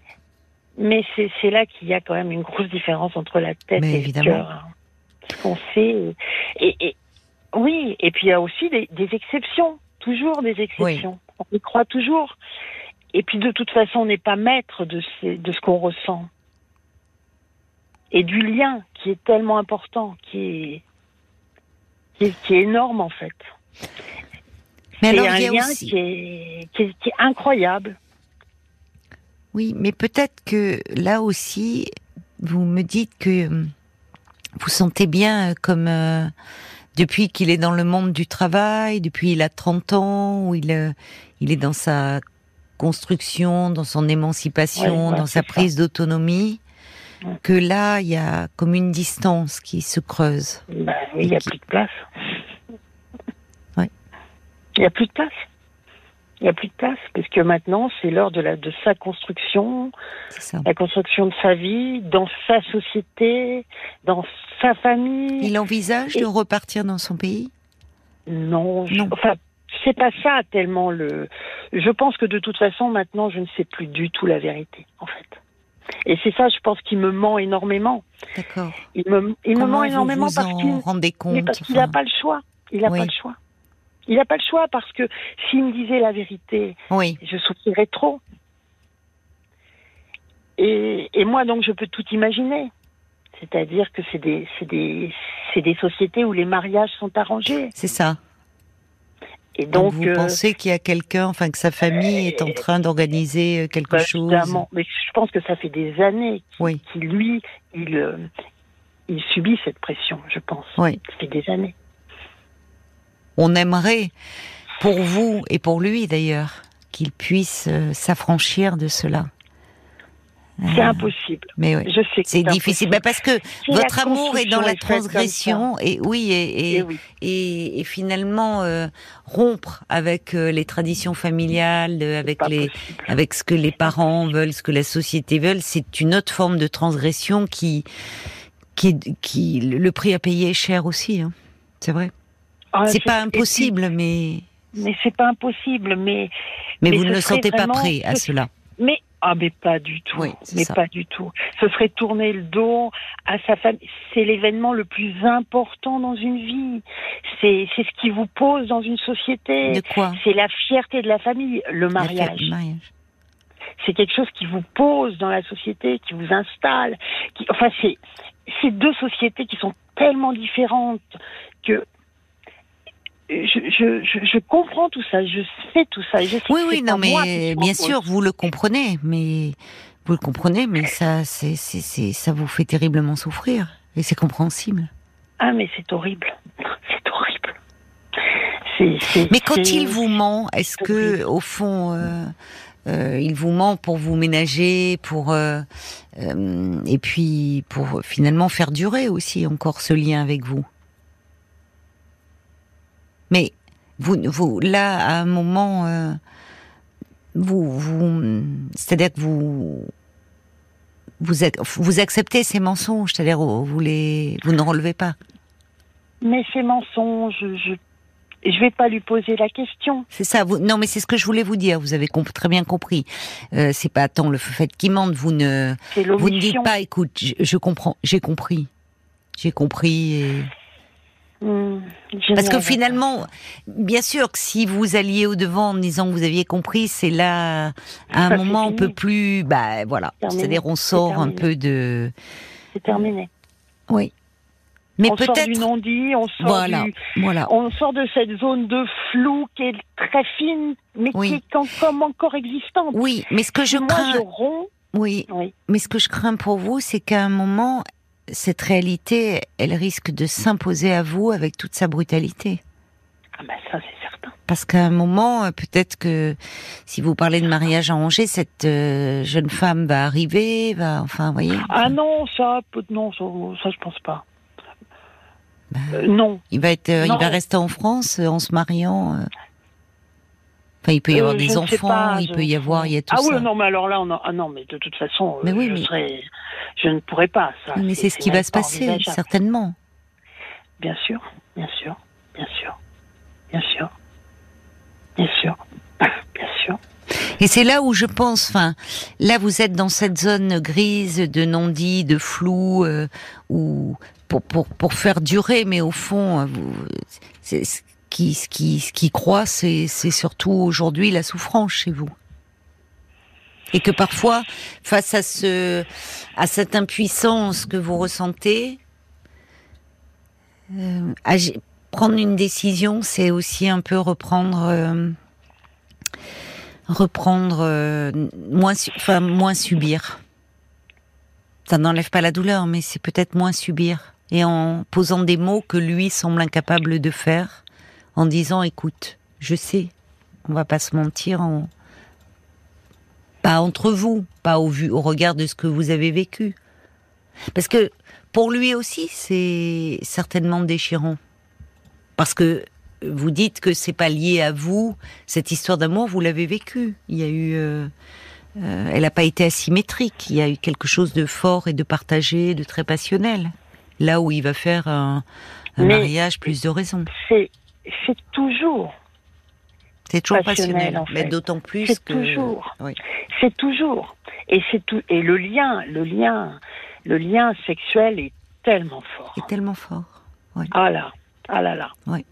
Mais 0.78 1.04
c'est 1.16 1.50
là 1.50 1.66
qu'il 1.66 1.88
y 1.88 1.94
a 1.94 2.02
quand 2.02 2.14
même 2.14 2.32
une 2.32 2.42
grosse 2.42 2.70
différence 2.70 3.16
entre 3.16 3.40
la 3.40 3.54
tête 3.54 3.84
et 3.84 4.02
le 4.02 4.24
cœur. 4.24 4.50
Hein. 4.50 4.62
Ce 5.30 5.42
qu'on 5.42 5.58
sait. 5.74 6.16
et, 6.60 6.96
oui, 7.56 7.96
et 8.00 8.12
puis 8.12 8.28
il 8.28 8.30
y 8.30 8.34
a 8.34 8.42
aussi 8.42 8.70
des, 8.70 9.10
exceptions, 9.12 9.80
toujours 10.00 10.42
des 10.42 10.60
exceptions. 10.60 11.20
On 11.40 11.46
y 11.56 11.60
croit 11.60 11.86
toujours. 11.86 12.38
Et 13.14 13.24
puis 13.24 13.38
de 13.38 13.52
toute 13.52 13.70
façon, 13.72 14.00
on 14.00 14.06
n'est 14.06 14.18
pas 14.18 14.36
maître 14.36 14.86
de, 14.86 15.02
de 15.24 15.52
ce 15.52 15.60
qu'on 15.62 15.78
ressent. 15.78 16.28
Et 18.12 18.24
du 18.24 18.40
lien 18.40 18.84
qui 18.94 19.12
est 19.12 19.24
tellement 19.24 19.58
important, 19.58 20.16
qui 20.24 20.40
est, 20.40 20.82
qui 22.20 22.54
est, 22.56 22.62
énorme 22.62 23.02
en 23.02 23.10
fait. 23.10 23.34
Mais 25.02 25.10
alors, 25.10 25.28
un 25.28 25.40
lien 25.40 25.74
qui, 25.74 25.92
est, 25.96 26.70
qui, 26.74 26.84
est, 26.84 27.14
incroyable. 27.18 27.98
Oui, 29.54 29.74
mais 29.76 29.92
peut-être 29.92 30.44
que 30.46 30.80
là 30.96 31.22
aussi, 31.22 31.88
vous 32.40 32.64
me 32.64 32.82
dites 32.82 33.16
que 33.20 33.50
euh, 33.50 33.66
vous 34.60 34.70
sentez 34.70 35.08
bien 35.08 35.54
comme... 35.62 35.88
Euh, 35.88 36.28
depuis 36.98 37.30
qu'il 37.30 37.50
est 37.50 37.58
dans 37.58 37.72
le 37.72 37.84
monde 37.84 38.12
du 38.14 38.28
travail, 38.28 39.02
depuis 39.02 39.32
il 39.34 39.42
a 39.42 39.50
30 39.50 39.94
ans, 39.94 40.48
où 40.48 40.56
il, 40.56 40.72
euh, 40.72 40.92
il 41.42 41.52
est 41.52 41.56
dans 41.58 41.74
sa 41.74 42.20
construction, 42.78 43.70
dans 43.70 43.84
son 43.84 44.08
émancipation, 44.10 45.12
dans 45.12 45.26
sa 45.26 45.44
prise 45.44 45.76
d'autonomie. 45.76 46.60
que 47.42 47.54
là, 47.54 48.02
il 48.02 48.08
y 48.08 48.18
a 48.18 48.50
comme 48.58 48.76
une 48.76 48.92
distance 48.92 49.62
qui 49.62 49.82
se 49.82 50.02
creuse. 50.02 50.62
Ben 50.68 50.94
oui, 51.16 51.24
il 51.24 51.30
n'y 51.30 51.36
a 51.38 51.40
qui- 51.40 51.50
plus 51.52 51.60
de 51.60 51.66
place. 51.68 51.90
Ouais. 53.78 53.90
Il 54.76 54.82
n'y 54.82 54.86
a 54.86 54.90
plus 54.90 55.08
de 55.08 55.12
place. 55.14 55.32
Il 56.44 56.48
n'y 56.48 56.50
a 56.50 56.54
plus 56.54 56.68
de 56.68 56.74
place, 56.74 57.00
parce 57.14 57.26
que 57.30 57.40
maintenant, 57.40 57.90
c'est 58.02 58.12
l'heure 58.12 58.30
de, 58.30 58.42
la, 58.42 58.58
de 58.58 58.70
sa 58.84 58.94
construction, 58.96 59.94
la 60.66 60.74
construction 60.74 61.28
de 61.28 61.34
sa 61.42 61.54
vie, 61.56 62.02
dans 62.02 62.28
sa 62.48 62.62
société, 62.64 63.66
dans 64.04 64.26
sa 64.62 64.74
famille. 64.74 65.40
Il 65.42 65.58
envisage 65.58 66.16
de 66.18 66.26
repartir 66.26 66.84
dans 66.84 66.98
son 66.98 67.16
pays? 67.16 67.50
Non, 68.28 68.86
je- 68.88 68.96
Non. 68.96 69.08
enfin, 69.14 69.36
c'est 69.86 69.94
pas 69.96 70.12
ça 70.22 70.42
tellement 70.52 70.92
le. 70.92 71.30
Je 71.72 71.90
pense 71.92 72.18
que 72.18 72.26
de 72.26 72.40
toute 72.40 72.58
façon, 72.58 72.90
maintenant, 72.90 73.30
je 73.30 73.40
ne 73.40 73.46
sais 73.56 73.64
plus 73.64 73.88
du 73.88 74.10
tout 74.10 74.26
la 74.26 74.40
vérité, 74.40 74.86
en 75.00 75.06
fait. 75.06 75.26
Et 76.06 76.18
c'est 76.24 76.34
ça, 76.36 76.50
je 76.50 76.60
pense, 76.62 76.82
qui 76.82 76.98
me 76.98 77.12
ment 77.14 77.38
énormément. 77.40 78.04
D'accord. 78.36 78.74
Il 78.96 79.04
me, 79.10 79.34
il 79.46 79.58
me 79.58 79.66
ment 79.66 79.84
énormément 79.86 80.28
vous 80.28 80.36
parce 80.36 80.54
qu'il 80.62 80.76
rendez 80.84 81.14
compte 81.14 81.34
mais 81.36 81.44
parce 81.44 81.60
qu'il 81.60 81.76
n'a 81.76 81.88
pas 81.88 82.04
le 82.04 82.10
choix. 82.22 82.42
Il 82.72 82.82
n'a 82.82 82.90
Oui. 82.90 83.00
pas 83.00 83.06
le 83.06 83.12
choix. 83.12 83.34
Il 84.08 84.18
n'a 84.18 84.26
pas 84.26 84.38
le 84.38 84.44
choix 84.48 84.68
parce 84.72 84.92
que 84.94 85.08
s'il 85.50 85.64
me 85.64 85.72
disait 85.72 86.00
la 86.00 86.12
vérité, 86.12 86.76
Oui, 86.92 87.18
je 87.24 87.38
souffrirais 87.38 87.86
trop. 87.88 88.20
Et, 90.58 91.10
et 91.14 91.26
moi, 91.26 91.46
donc, 91.46 91.64
je 91.64 91.72
peux 91.72 91.88
tout 91.88 92.04
imaginer. 92.12 92.72
C'est-à-dire 93.40 93.92
que 93.92 94.02
c'est 94.12 94.20
des, 94.20 94.48
sociétés 95.82 96.24
où 96.24 96.32
les 96.34 96.46
mariages 96.46 96.92
sont 97.00 97.16
arrangés. 97.18 97.70
c'est 97.74 97.88
ça. 97.88 98.18
Et 99.56 99.66
Donc, 99.66 99.86
donc, 99.86 99.94
vous 99.94 100.08
euh, 100.08 100.14
pensez 100.16 100.54
qu'il 100.54 100.72
y 100.72 100.74
a 100.74 100.80
quelqu'un, 100.80 101.28
enfin 101.28 101.50
que 101.50 101.58
sa 101.58 101.70
famille 101.72 102.28
est 102.28 102.42
en 102.42 102.52
train 102.52 102.80
d'organiser 102.80 103.62
euh, 103.62 103.68
quelque 103.68 103.92
bah, 103.92 103.98
chose? 104.00 104.32
évidemment. 104.32 104.68
Mais 104.72 104.84
je 104.84 105.12
pense 105.14 105.30
que 105.30 105.42
ça 105.42 105.56
fait 105.56 105.70
des 105.70 106.00
années 106.02 106.42
Oui, 106.60 106.80
qu'il, 106.92 107.04
lui, 107.04 107.42
il, 107.76 107.96
euh, 107.96 108.18
il 109.10 109.22
subit 109.34 109.60
cette 109.64 109.78
pression, 109.80 110.20
je 110.30 110.40
pense. 110.40 110.66
oui. 110.78 111.00
Ça 111.08 111.18
fait 111.20 111.28
des 111.28 111.48
années. 111.50 111.76
On 113.38 113.56
aimerait, 113.56 114.12
pour 114.82 115.02
vous 115.02 115.42
et 115.50 115.60
pour 115.60 115.82
lui 115.82 116.08
d'ailleurs, 116.08 116.62
qu'il 116.92 117.12
puisse 117.12 117.66
euh, 117.68 117.94
s'affranchir 117.94 118.78
de 118.78 118.88
cela. 118.88 119.26
C'est 120.76 120.82
Euh, 120.82 120.90
impossible. 120.90 121.48
Mais 121.58 121.76
oui. 121.76 121.84
Je 121.88 122.02
sais 122.14 122.22
que 122.22 122.30
C'est 122.30 122.44
difficile. 122.44 122.88
Bah, 122.92 123.00
parce 123.02 123.20
que 123.22 123.32
Si 123.66 123.72
votre 123.72 123.98
amour 124.06 124.38
est 124.38 124.46
dans 124.46 124.62
la 124.62 124.76
transgression 124.76 125.80
et 125.80 126.00
oui 126.04 126.32
et, 126.32 126.44
et, 126.44 126.78
Eh 126.78 126.82
oui. 126.84 127.00
et, 127.22 127.80
et 127.80 127.84
finalement 127.84 128.62
euh, 128.62 128.88
rompre 129.26 129.84
avec 129.90 130.36
euh, 130.36 130.52
les 130.52 130.64
traditions 130.64 131.16
familiales, 131.16 132.04
avec 132.04 132.48
les 132.48 132.68
possible. 132.68 133.04
avec 133.08 133.34
ce 133.34 133.44
que 133.44 133.56
les 133.56 133.72
parents 133.72 134.28
veulent, 134.28 134.54
ce 134.54 134.62
que 134.62 134.72
la 134.72 134.84
société 134.84 135.40
veut, 135.40 135.58
c'est 135.60 136.00
une 136.00 136.14
autre 136.14 136.32
forme 136.32 136.60
de 136.60 136.68
transgression 136.68 137.48
qui 137.48 137.84
qui 138.76 139.00
qui 139.22 139.60
le 139.60 139.92
prix 139.92 140.14
à 140.14 140.20
payer 140.20 140.52
est 140.52 140.54
cher 140.54 140.86
aussi. 140.86 141.22
Hein. 141.22 141.32
C'est 141.80 141.94
vrai. 141.94 142.12
Ah, 142.74 142.86
c'est 142.88 143.04
pas 143.04 143.22
impossible, 143.22 143.90
mais 143.90 144.40
Mais 144.74 144.96
c'est 145.04 145.16
pas 145.16 145.28
impossible. 145.30 145.96
Mais 145.96 146.30
mais, 146.82 146.90
Mais 146.92 146.98
vous 146.98 147.06
ne 147.06 147.12
le 147.12 147.22
sentez 147.22 147.52
pas 147.52 147.68
prêt 147.68 148.02
à 148.04 148.16
ce- 148.16 148.28
cela. 148.28 148.48
Mais 148.80 149.00
ah 149.22 149.36
mais 149.36 149.52
pas 149.52 149.80
du 149.80 150.02
tout. 150.02 150.20
Oui, 150.20 150.32
mais 150.56 150.64
ça. 150.66 150.74
pas 150.74 150.88
du 150.88 151.06
tout. 151.06 151.32
Ce 151.62 151.70
serait 151.70 151.88
tourner 151.90 152.34
le 152.34 152.42
dos 152.42 152.92
à 153.26 153.38
sa 153.48 153.56
famille. 153.56 153.88
C'est 154.14 154.26
l'événement 154.26 154.74
le 154.74 154.84
plus 154.84 155.14
important 155.24 156.00
dans 156.00 156.16
une 156.16 156.38
vie. 156.38 156.82
C'est 157.40 157.68
c'est 157.76 157.84
ce 157.84 158.02
qui 158.02 158.10
vous 158.10 158.26
pose 158.26 158.68
dans 158.68 158.82
une 158.82 158.98
société. 158.98 159.72
De 159.74 159.82
quoi 159.94 160.12
C'est 160.24 160.34
la 160.34 160.48
fierté 160.68 161.02
de 161.02 161.08
la 161.08 161.20
famille, 161.20 161.62
le 161.72 161.88
mariage. 161.90 162.50
C'est 163.86 163.94
quelque 163.94 164.14
chose 164.14 164.30
qui 164.34 164.46
vous 164.46 164.64
pose 164.74 165.18
dans 165.18 165.30
la 165.30 165.42
société, 165.44 166.00
qui 166.00 166.14
vous 166.14 166.34
installe. 166.34 166.98
Qui, 167.36 167.46
enfin, 167.50 167.70
c'est 167.82 167.98
c'est 168.62 168.72
deux 168.72 168.94
sociétés 168.96 169.46
qui 169.46 169.56
sont 169.58 169.74
tellement 169.96 170.34
différentes 170.34 171.02
que 171.66 171.86
je, 173.48 173.60
je, 173.70 174.04
je, 174.04 174.26
je 174.26 174.40
comprends 174.40 174.90
tout 174.90 175.04
ça, 175.12 175.26
je 175.26 175.42
sais 175.74 175.86
tout 175.90 176.04
ça. 176.12 176.22
et 176.22 176.28
Je 176.28 176.38
sais 176.38 176.44
Oui, 176.50 176.62
oui, 176.68 176.82
non, 176.82 176.98
mais 176.98 177.56
bien 177.56 177.74
sûr, 177.74 178.02
vous 178.02 178.22
le 178.22 178.32
comprenez, 178.32 179.00
mais 179.04 179.52
vous 180.06 180.14
le 180.14 180.20
comprenez, 180.20 180.68
mais 180.68 180.86
ça, 180.86 181.24
c'est, 181.26 181.56
c'est, 181.56 181.82
c'est, 181.82 182.14
ça 182.14 182.34
vous 182.34 182.48
fait 182.48 182.66
terriblement 182.66 183.16
souffrir, 183.16 183.68
et 183.96 184.04
c'est 184.04 184.16
compréhensible. 184.16 184.90
Ah, 185.40 185.52
mais 185.52 185.70
c'est 185.76 185.92
horrible. 185.92 186.28
C'est 186.88 187.12
horrible. 187.12 187.54
Mais 189.32 189.40
quand 189.40 189.72
il 189.72 189.88
vous 189.88 190.08
ment, 190.08 190.48
est-ce 190.54 190.78
que, 190.78 191.24
au 191.24 191.40
fond, 191.40 191.94
euh, 191.94 192.26
euh, 192.88 193.20
il 193.20 193.34
vous 193.34 193.52
ment 193.52 193.78
pour 193.78 193.98
vous 193.98 194.16
ménager, 194.16 194.98
pour 195.02 195.32
euh, 195.32 195.62
et 196.86 196.98
puis 196.98 197.64
pour 197.70 198.02
finalement 198.04 198.50
faire 198.50 198.72
durer 198.72 199.08
aussi 199.10 199.46
encore 199.48 199.82
ce 199.82 199.94
lien 199.94 200.22
avec 200.22 200.46
vous? 200.46 200.66
Mais 203.34 203.52
vous, 204.00 204.16
vous, 204.26 204.60
là, 204.60 204.98
à 205.06 205.22
un 205.22 205.26
moment, 205.26 205.88
euh, 205.88 206.14
vous, 207.34 207.80
vous, 207.80 208.44
c'est-à-dire 208.76 209.12
que 209.12 209.20
vous, 209.20 209.84
vous, 211.20 211.34
vous 211.78 212.00
acceptez 212.00 212.44
ces 212.44 212.60
mensonges, 212.60 213.12
c'est-à-dire 213.14 213.40
vous 213.40 213.80
les, 213.80 214.38
vous 214.44 214.52
ne 214.54 214.62
relevez 214.62 214.94
pas. 214.94 215.16
Mais 216.22 216.44
ces 216.54 216.62
mensonges, 216.62 217.36
je 217.42 217.76
je 218.46 218.60
vais 218.60 218.72
pas 218.72 218.90
lui 218.90 219.00
poser 219.00 219.36
la 219.38 219.48
question. 219.48 220.06
C'est 220.10 220.26
ça. 220.26 220.44
Vous, 220.44 220.58
non, 220.60 220.78
mais 220.78 220.86
c'est 220.86 221.00
ce 221.00 221.08
que 221.08 221.16
je 221.18 221.26
voulais 221.26 221.44
vous 221.44 221.56
dire. 221.56 221.80
Vous 221.80 221.94
avez 221.94 222.08
très 222.08 222.50
bien 222.50 222.66
compris. 222.66 223.06
Euh, 223.54 223.72
c'est 223.74 223.88
pas 223.92 224.10
tant 224.10 224.30
le 224.30 224.38
fait 224.38 224.68
qu'il 224.68 224.92
mente. 224.92 225.14
Vous 225.14 225.32
ne, 225.32 225.76
vous 226.18 226.30
ne 226.30 226.40
dites 226.40 226.62
pas. 226.62 226.80
Écoute, 226.80 227.12
je, 227.22 227.34
je 227.40 227.58
comprends. 227.58 227.96
J'ai 228.04 228.20
compris. 228.20 228.68
J'ai 229.38 229.54
compris. 229.54 230.14
et- 230.22 230.44
Je 231.44 232.34
Parce 232.36 232.50
que 232.50 232.60
finalement, 232.60 233.28
bien 233.68 234.02
sûr 234.02 234.32
que 234.32 234.38
si 234.38 234.66
vous 234.66 234.96
alliez 234.96 235.26
au 235.26 235.36
devant 235.36 235.70
en 235.70 235.74
disant 235.74 236.08
que 236.08 236.12
vous 236.12 236.24
aviez 236.24 236.46
compris, 236.46 236.88
c'est 236.88 237.10
là 237.10 237.74
à 238.12 238.28
un 238.28 238.38
moment 238.38 238.68
on 238.68 238.74
peut 238.74 238.90
plus. 238.94 239.44
Bah 239.44 239.86
voilà. 239.86 240.14
C'est-à-dire 240.30 240.66
on 240.66 240.76
sort 240.76 241.20
un 241.20 241.30
peu 241.30 241.56
de. 241.56 242.12
c'est 242.74 242.84
terminé. 242.84 243.30
Oui. 243.90 244.12
Mais 245.00 245.10
on 245.12 245.18
sort 245.18 245.34
du 245.34 245.42
peut-être. 245.42 245.60
non-dit, 245.60 246.14
on 246.16 246.28
sort 246.28 246.48
Voilà. 246.48 246.84
du, 246.84 246.94
Voilà. 247.18 247.52
on 247.52 247.72
sort 247.72 247.94
de 247.94 248.08
cette 248.14 248.30
zone 248.38 248.68
de 248.68 248.84
flou 249.12 249.48
qui 249.56 249.64
est 249.64 249.76
très 249.98 250.24
fine, 250.38 250.76
mais 250.96 251.10
Oui. 251.16 251.30
qui 251.30 251.34
est 251.36 251.44
comme 251.80 252.04
encore 252.04 252.36
existante. 252.36 252.92
Oui, 252.94 253.26
mais 253.32 253.42
ce 253.42 253.52
que 253.52 253.66
je 253.66 253.78
Moi, 253.78 253.88
crains. 253.88 254.14
je 254.14 254.20
romps. 254.20 254.68
Oui. 254.94 255.26
Oui. 255.32 255.52
Mais 255.68 255.80
ce 255.80 255.88
que 255.88 255.98
je 255.98 256.10
crains 256.10 256.36
pour 256.36 256.60
vous, 256.60 256.80
c'est 256.80 257.00
qu'à 257.00 257.24
un 257.26 257.30
moment, 257.30 257.84
cette 258.32 258.62
réalité, 258.62 259.42
elle 259.58 259.74
risque 259.74 260.12
de 260.12 260.26
s'imposer 260.26 260.94
à 260.94 261.04
vous 261.04 261.32
avec 261.32 261.58
toute 261.58 261.76
sa 261.76 261.88
brutalité. 261.88 262.62
Ah 263.38 263.44
ben 263.48 263.56
ça, 263.72 263.80
c'est 263.80 264.02
certain. 264.02 264.32
Parce 264.48 264.64
qu'à 264.66 264.86
un 264.86 264.90
moment, 264.90 265.44
euh, 265.46 265.52
peut-être 265.52 265.98
que 265.98 266.36
si 266.86 267.02
vous 267.02 267.16
parlez 267.16 267.42
de 267.42 267.48
mariage 267.48 267.90
arrangé, 267.90 268.28
cette 268.28 268.66
euh, 268.66 269.24
jeune 269.24 269.50
femme 269.50 269.86
va 269.88 270.06
arriver, 270.06 270.74
va, 270.76 271.02
enfin, 271.02 271.28
vous 271.28 271.34
voyez. 271.34 271.58
Ah 271.70 271.90
non, 271.90 272.26
ça, 272.38 272.60
non, 272.90 273.12
ça, 273.14 273.26
ça, 273.64 273.70
je 273.72 273.78
pense 273.80 274.00
pas. 274.04 274.26
Bah, 275.72 275.80
Euh, 275.96 276.08
non. 276.08 276.40
il 276.52 276.60
va 276.60 276.72
être, 276.72 276.90
euh, 276.90 277.06
il 277.06 277.10
non. 277.12 277.18
va 277.18 277.30
rester 277.30 277.58
en 277.58 277.68
France 277.68 278.20
en 278.20 278.38
se 278.40 278.54
mariant. 278.54 279.20
Enfin, 280.84 280.92
il 280.92 281.02
peut 281.02 281.14
y 281.14 281.20
avoir 281.20 281.34
Euh, 281.34 281.38
des 281.38 281.56
enfants, 281.58 281.88
pas, 281.88 282.18
il 282.20 282.28
je- 282.28 282.34
peut 282.34 282.44
y 282.44 282.56
avoir, 282.58 282.86
il 282.86 282.94
y 282.94 282.98
a 282.98 283.02
tout 283.02 283.16
ah 283.18 283.22
ça. 283.22 283.30
oui, 283.36 283.42
non, 283.42 283.56
mais 283.56 283.64
alors 283.64 283.88
là, 283.88 284.02
on 284.02 284.12
a... 284.12 284.22
ah 284.26 284.34
non, 284.34 284.50
mais 284.50 284.66
de 284.66 284.78
toute 284.78 284.96
façon, 284.98 285.38
euh, 285.38 285.42
Mais 285.44 285.54
oui, 285.54 285.68
je, 285.70 285.74
mais- 285.74 285.84
serais- 285.84 286.24
je 286.82 286.90
ne 286.90 287.00
pourrais 287.00 287.30
pas. 287.30 287.54
Ça, 287.66 287.76
mais 287.78 287.96
c'est 287.96 288.10
ce 288.10 288.18
qui 288.18 288.30
va 288.32 288.44
se 288.44 288.52
pas 288.52 288.60
passer, 288.60 288.98
certainement. 289.06 289.74
Bien 290.82 290.96
sûr, 291.06 291.22
bien 291.56 291.68
sûr, 291.82 291.96
bien 292.36 292.48
sûr, 292.60 292.78
bien 293.50 293.62
sûr, 293.62 293.90
bien 295.16 295.28
sûr, 295.42 295.56
bien 296.36 296.48
sûr. 296.66 296.78
Et 297.40 297.48
c'est 297.48 297.64
là 297.64 297.82
où 297.82 297.94
je 297.94 298.06
pense, 298.06 298.50
enfin, 298.50 298.74
là 299.20 299.38
vous 299.38 299.62
êtes 299.62 299.74
dans 299.74 299.90
cette 299.90 300.18
zone 300.18 300.60
grise 300.60 301.20
de 301.32 301.46
non-dit, 301.46 302.04
de 302.04 302.18
flou, 302.18 302.84
euh, 302.84 303.08
où 303.50 303.96
pour, 304.28 304.42
pour, 304.42 304.68
pour 304.68 304.94
faire 304.94 305.22
durer, 305.22 305.64
mais 305.64 305.80
au 305.82 305.92
fond, 305.92 306.46
vous, 306.46 306.74
c'est, 307.42 307.64
qui, 308.14 308.36
ce 308.36 308.48
qui, 308.48 308.80
ce 308.80 308.94
qui 308.94 309.10
croit, 309.10 309.48
c'est, 309.48 309.88
surtout 309.88 310.52
aujourd'hui 310.52 311.10
la 311.10 311.24
souffrance 311.24 311.72
chez 311.72 311.92
vous. 311.92 312.10
Et 313.74 313.80
que 313.80 313.90
parfois, 313.90 314.44
face 314.84 315.16
à 315.16 315.24
ce, 315.24 315.84
à 316.38 316.46
cette 316.46 316.76
impuissance 316.76 317.66
que 317.66 317.76
vous 317.76 317.98
ressentez, 317.98 318.78
euh, 320.78 321.14
prendre 321.90 322.18
une 322.18 322.36
décision, 322.36 323.02
c'est 323.02 323.32
aussi 323.32 323.68
un 323.68 323.82
peu 323.82 323.98
reprendre. 323.98 324.62
euh, 324.64 325.10
reprendre 326.88 327.60
euh, 327.62 328.12
moins 328.52 328.74
enfin 328.98 329.22
moins 329.22 329.54
subir 329.54 330.20
ça 331.64 331.78
n'enlève 331.78 332.10
pas 332.10 332.20
la 332.20 332.34
douleur 332.34 332.68
mais 332.68 332.82
c'est 332.82 333.00
peut-être 333.00 333.36
moins 333.36 333.54
subir 333.54 334.14
et 334.32 334.44
en 334.44 334.84
posant 334.92 335.24
des 335.24 335.38
mots 335.38 335.64
que 335.66 335.78
lui 335.78 336.10
semble 336.10 336.42
incapable 336.42 337.00
de 337.00 337.10
faire 337.10 337.63
en 338.16 338.26
disant 338.26 338.64
écoute 338.64 339.18
je 339.40 339.56
sais 339.56 339.90
on 340.50 340.54
va 340.54 340.66
pas 340.66 340.80
se 340.80 340.96
mentir 340.96 341.42
en... 341.42 341.70
pas 343.42 343.60
entre 343.60 343.92
vous 343.92 344.26
pas 344.42 344.60
au 344.60 344.70
vu 344.70 344.90
au 344.90 345.02
regard 345.02 345.36
de 345.36 345.48
ce 345.48 345.56
que 345.56 345.68
vous 345.68 345.90
avez 345.90 346.12
vécu 346.12 346.56
Parce 347.54 347.68
que 347.68 347.92
pour 348.34 348.52
lui 348.52 348.74
aussi, 348.74 349.08
c'est 349.12 350.00
certainement 350.02 350.62
déchirant. 350.62 351.18
Parce 352.18 352.34
que 352.34 352.66
vous 353.06 353.32
dites 353.32 353.60
que 353.60 353.74
c'est 353.74 353.94
pas 353.94 354.10
lié 354.10 354.42
à 354.42 354.52
vous, 354.52 354.96
cette 355.28 355.52
histoire 355.52 355.78
d'amour, 355.78 356.08
vous 356.08 356.20
l'avez 356.20 356.48
vécue. 356.48 356.96
Il 357.10 357.18
y 357.20 357.24
a 357.24 357.28
eu, 357.28 357.54
euh, 357.54 357.88
euh, 358.58 358.90
elle 358.92 359.02
n'a 359.02 359.12
pas 359.12 359.24
été 359.24 359.46
asymétrique. 359.46 360.30
Il 360.30 360.38
y 360.38 360.42
a 360.42 360.50
eu 360.50 360.58
quelque 360.58 360.88
chose 360.88 361.14
de 361.14 361.26
fort 361.26 361.68
et 361.68 361.74
de 361.74 361.84
partagé, 361.84 362.56
de 362.56 362.64
très 362.64 362.84
passionnel. 362.84 363.52
Là 364.00 364.20
où 364.20 364.32
il 364.32 364.42
va 364.42 364.54
faire 364.54 364.88
un, 364.88 365.24
mariage, 365.78 366.40
plus 366.40 366.62
de 366.62 366.70
raisons. 366.70 367.06
C'est, 367.30 367.52
c'est 368.06 368.18
toujours. 368.32 368.94
C'est 370.10 370.22
toujours 370.22 370.44
passionnel, 370.44 370.98
en 370.98 371.06
fait. 371.06 371.14
mais 371.14 371.24
d'autant 371.26 371.60
plus 371.60 371.88
c'est 371.88 372.04
Toujours. 372.06 372.76
C'est 373.42 373.56
toujours. 373.58 374.16
Et 374.48 374.62
c'est 374.72 374.86
tout. 374.86 375.02
Et 375.10 375.22
le 375.22 375.38
lien, 375.38 375.84
le 375.86 376.04
lien, 376.04 376.60
le 377.06 377.18
lien 377.18 377.54
sexuel 377.66 378.20
est 378.20 378.34
tellement 378.64 379.02
fort. 379.18 379.34
Est 379.38 379.48
tellement 379.48 379.74
fort. 379.74 380.04
Ah 380.72 380.92
là, 380.92 381.12
ah 381.50 381.62
là 381.62 381.76
là. 381.76 381.90
Oui. 382.06 382.26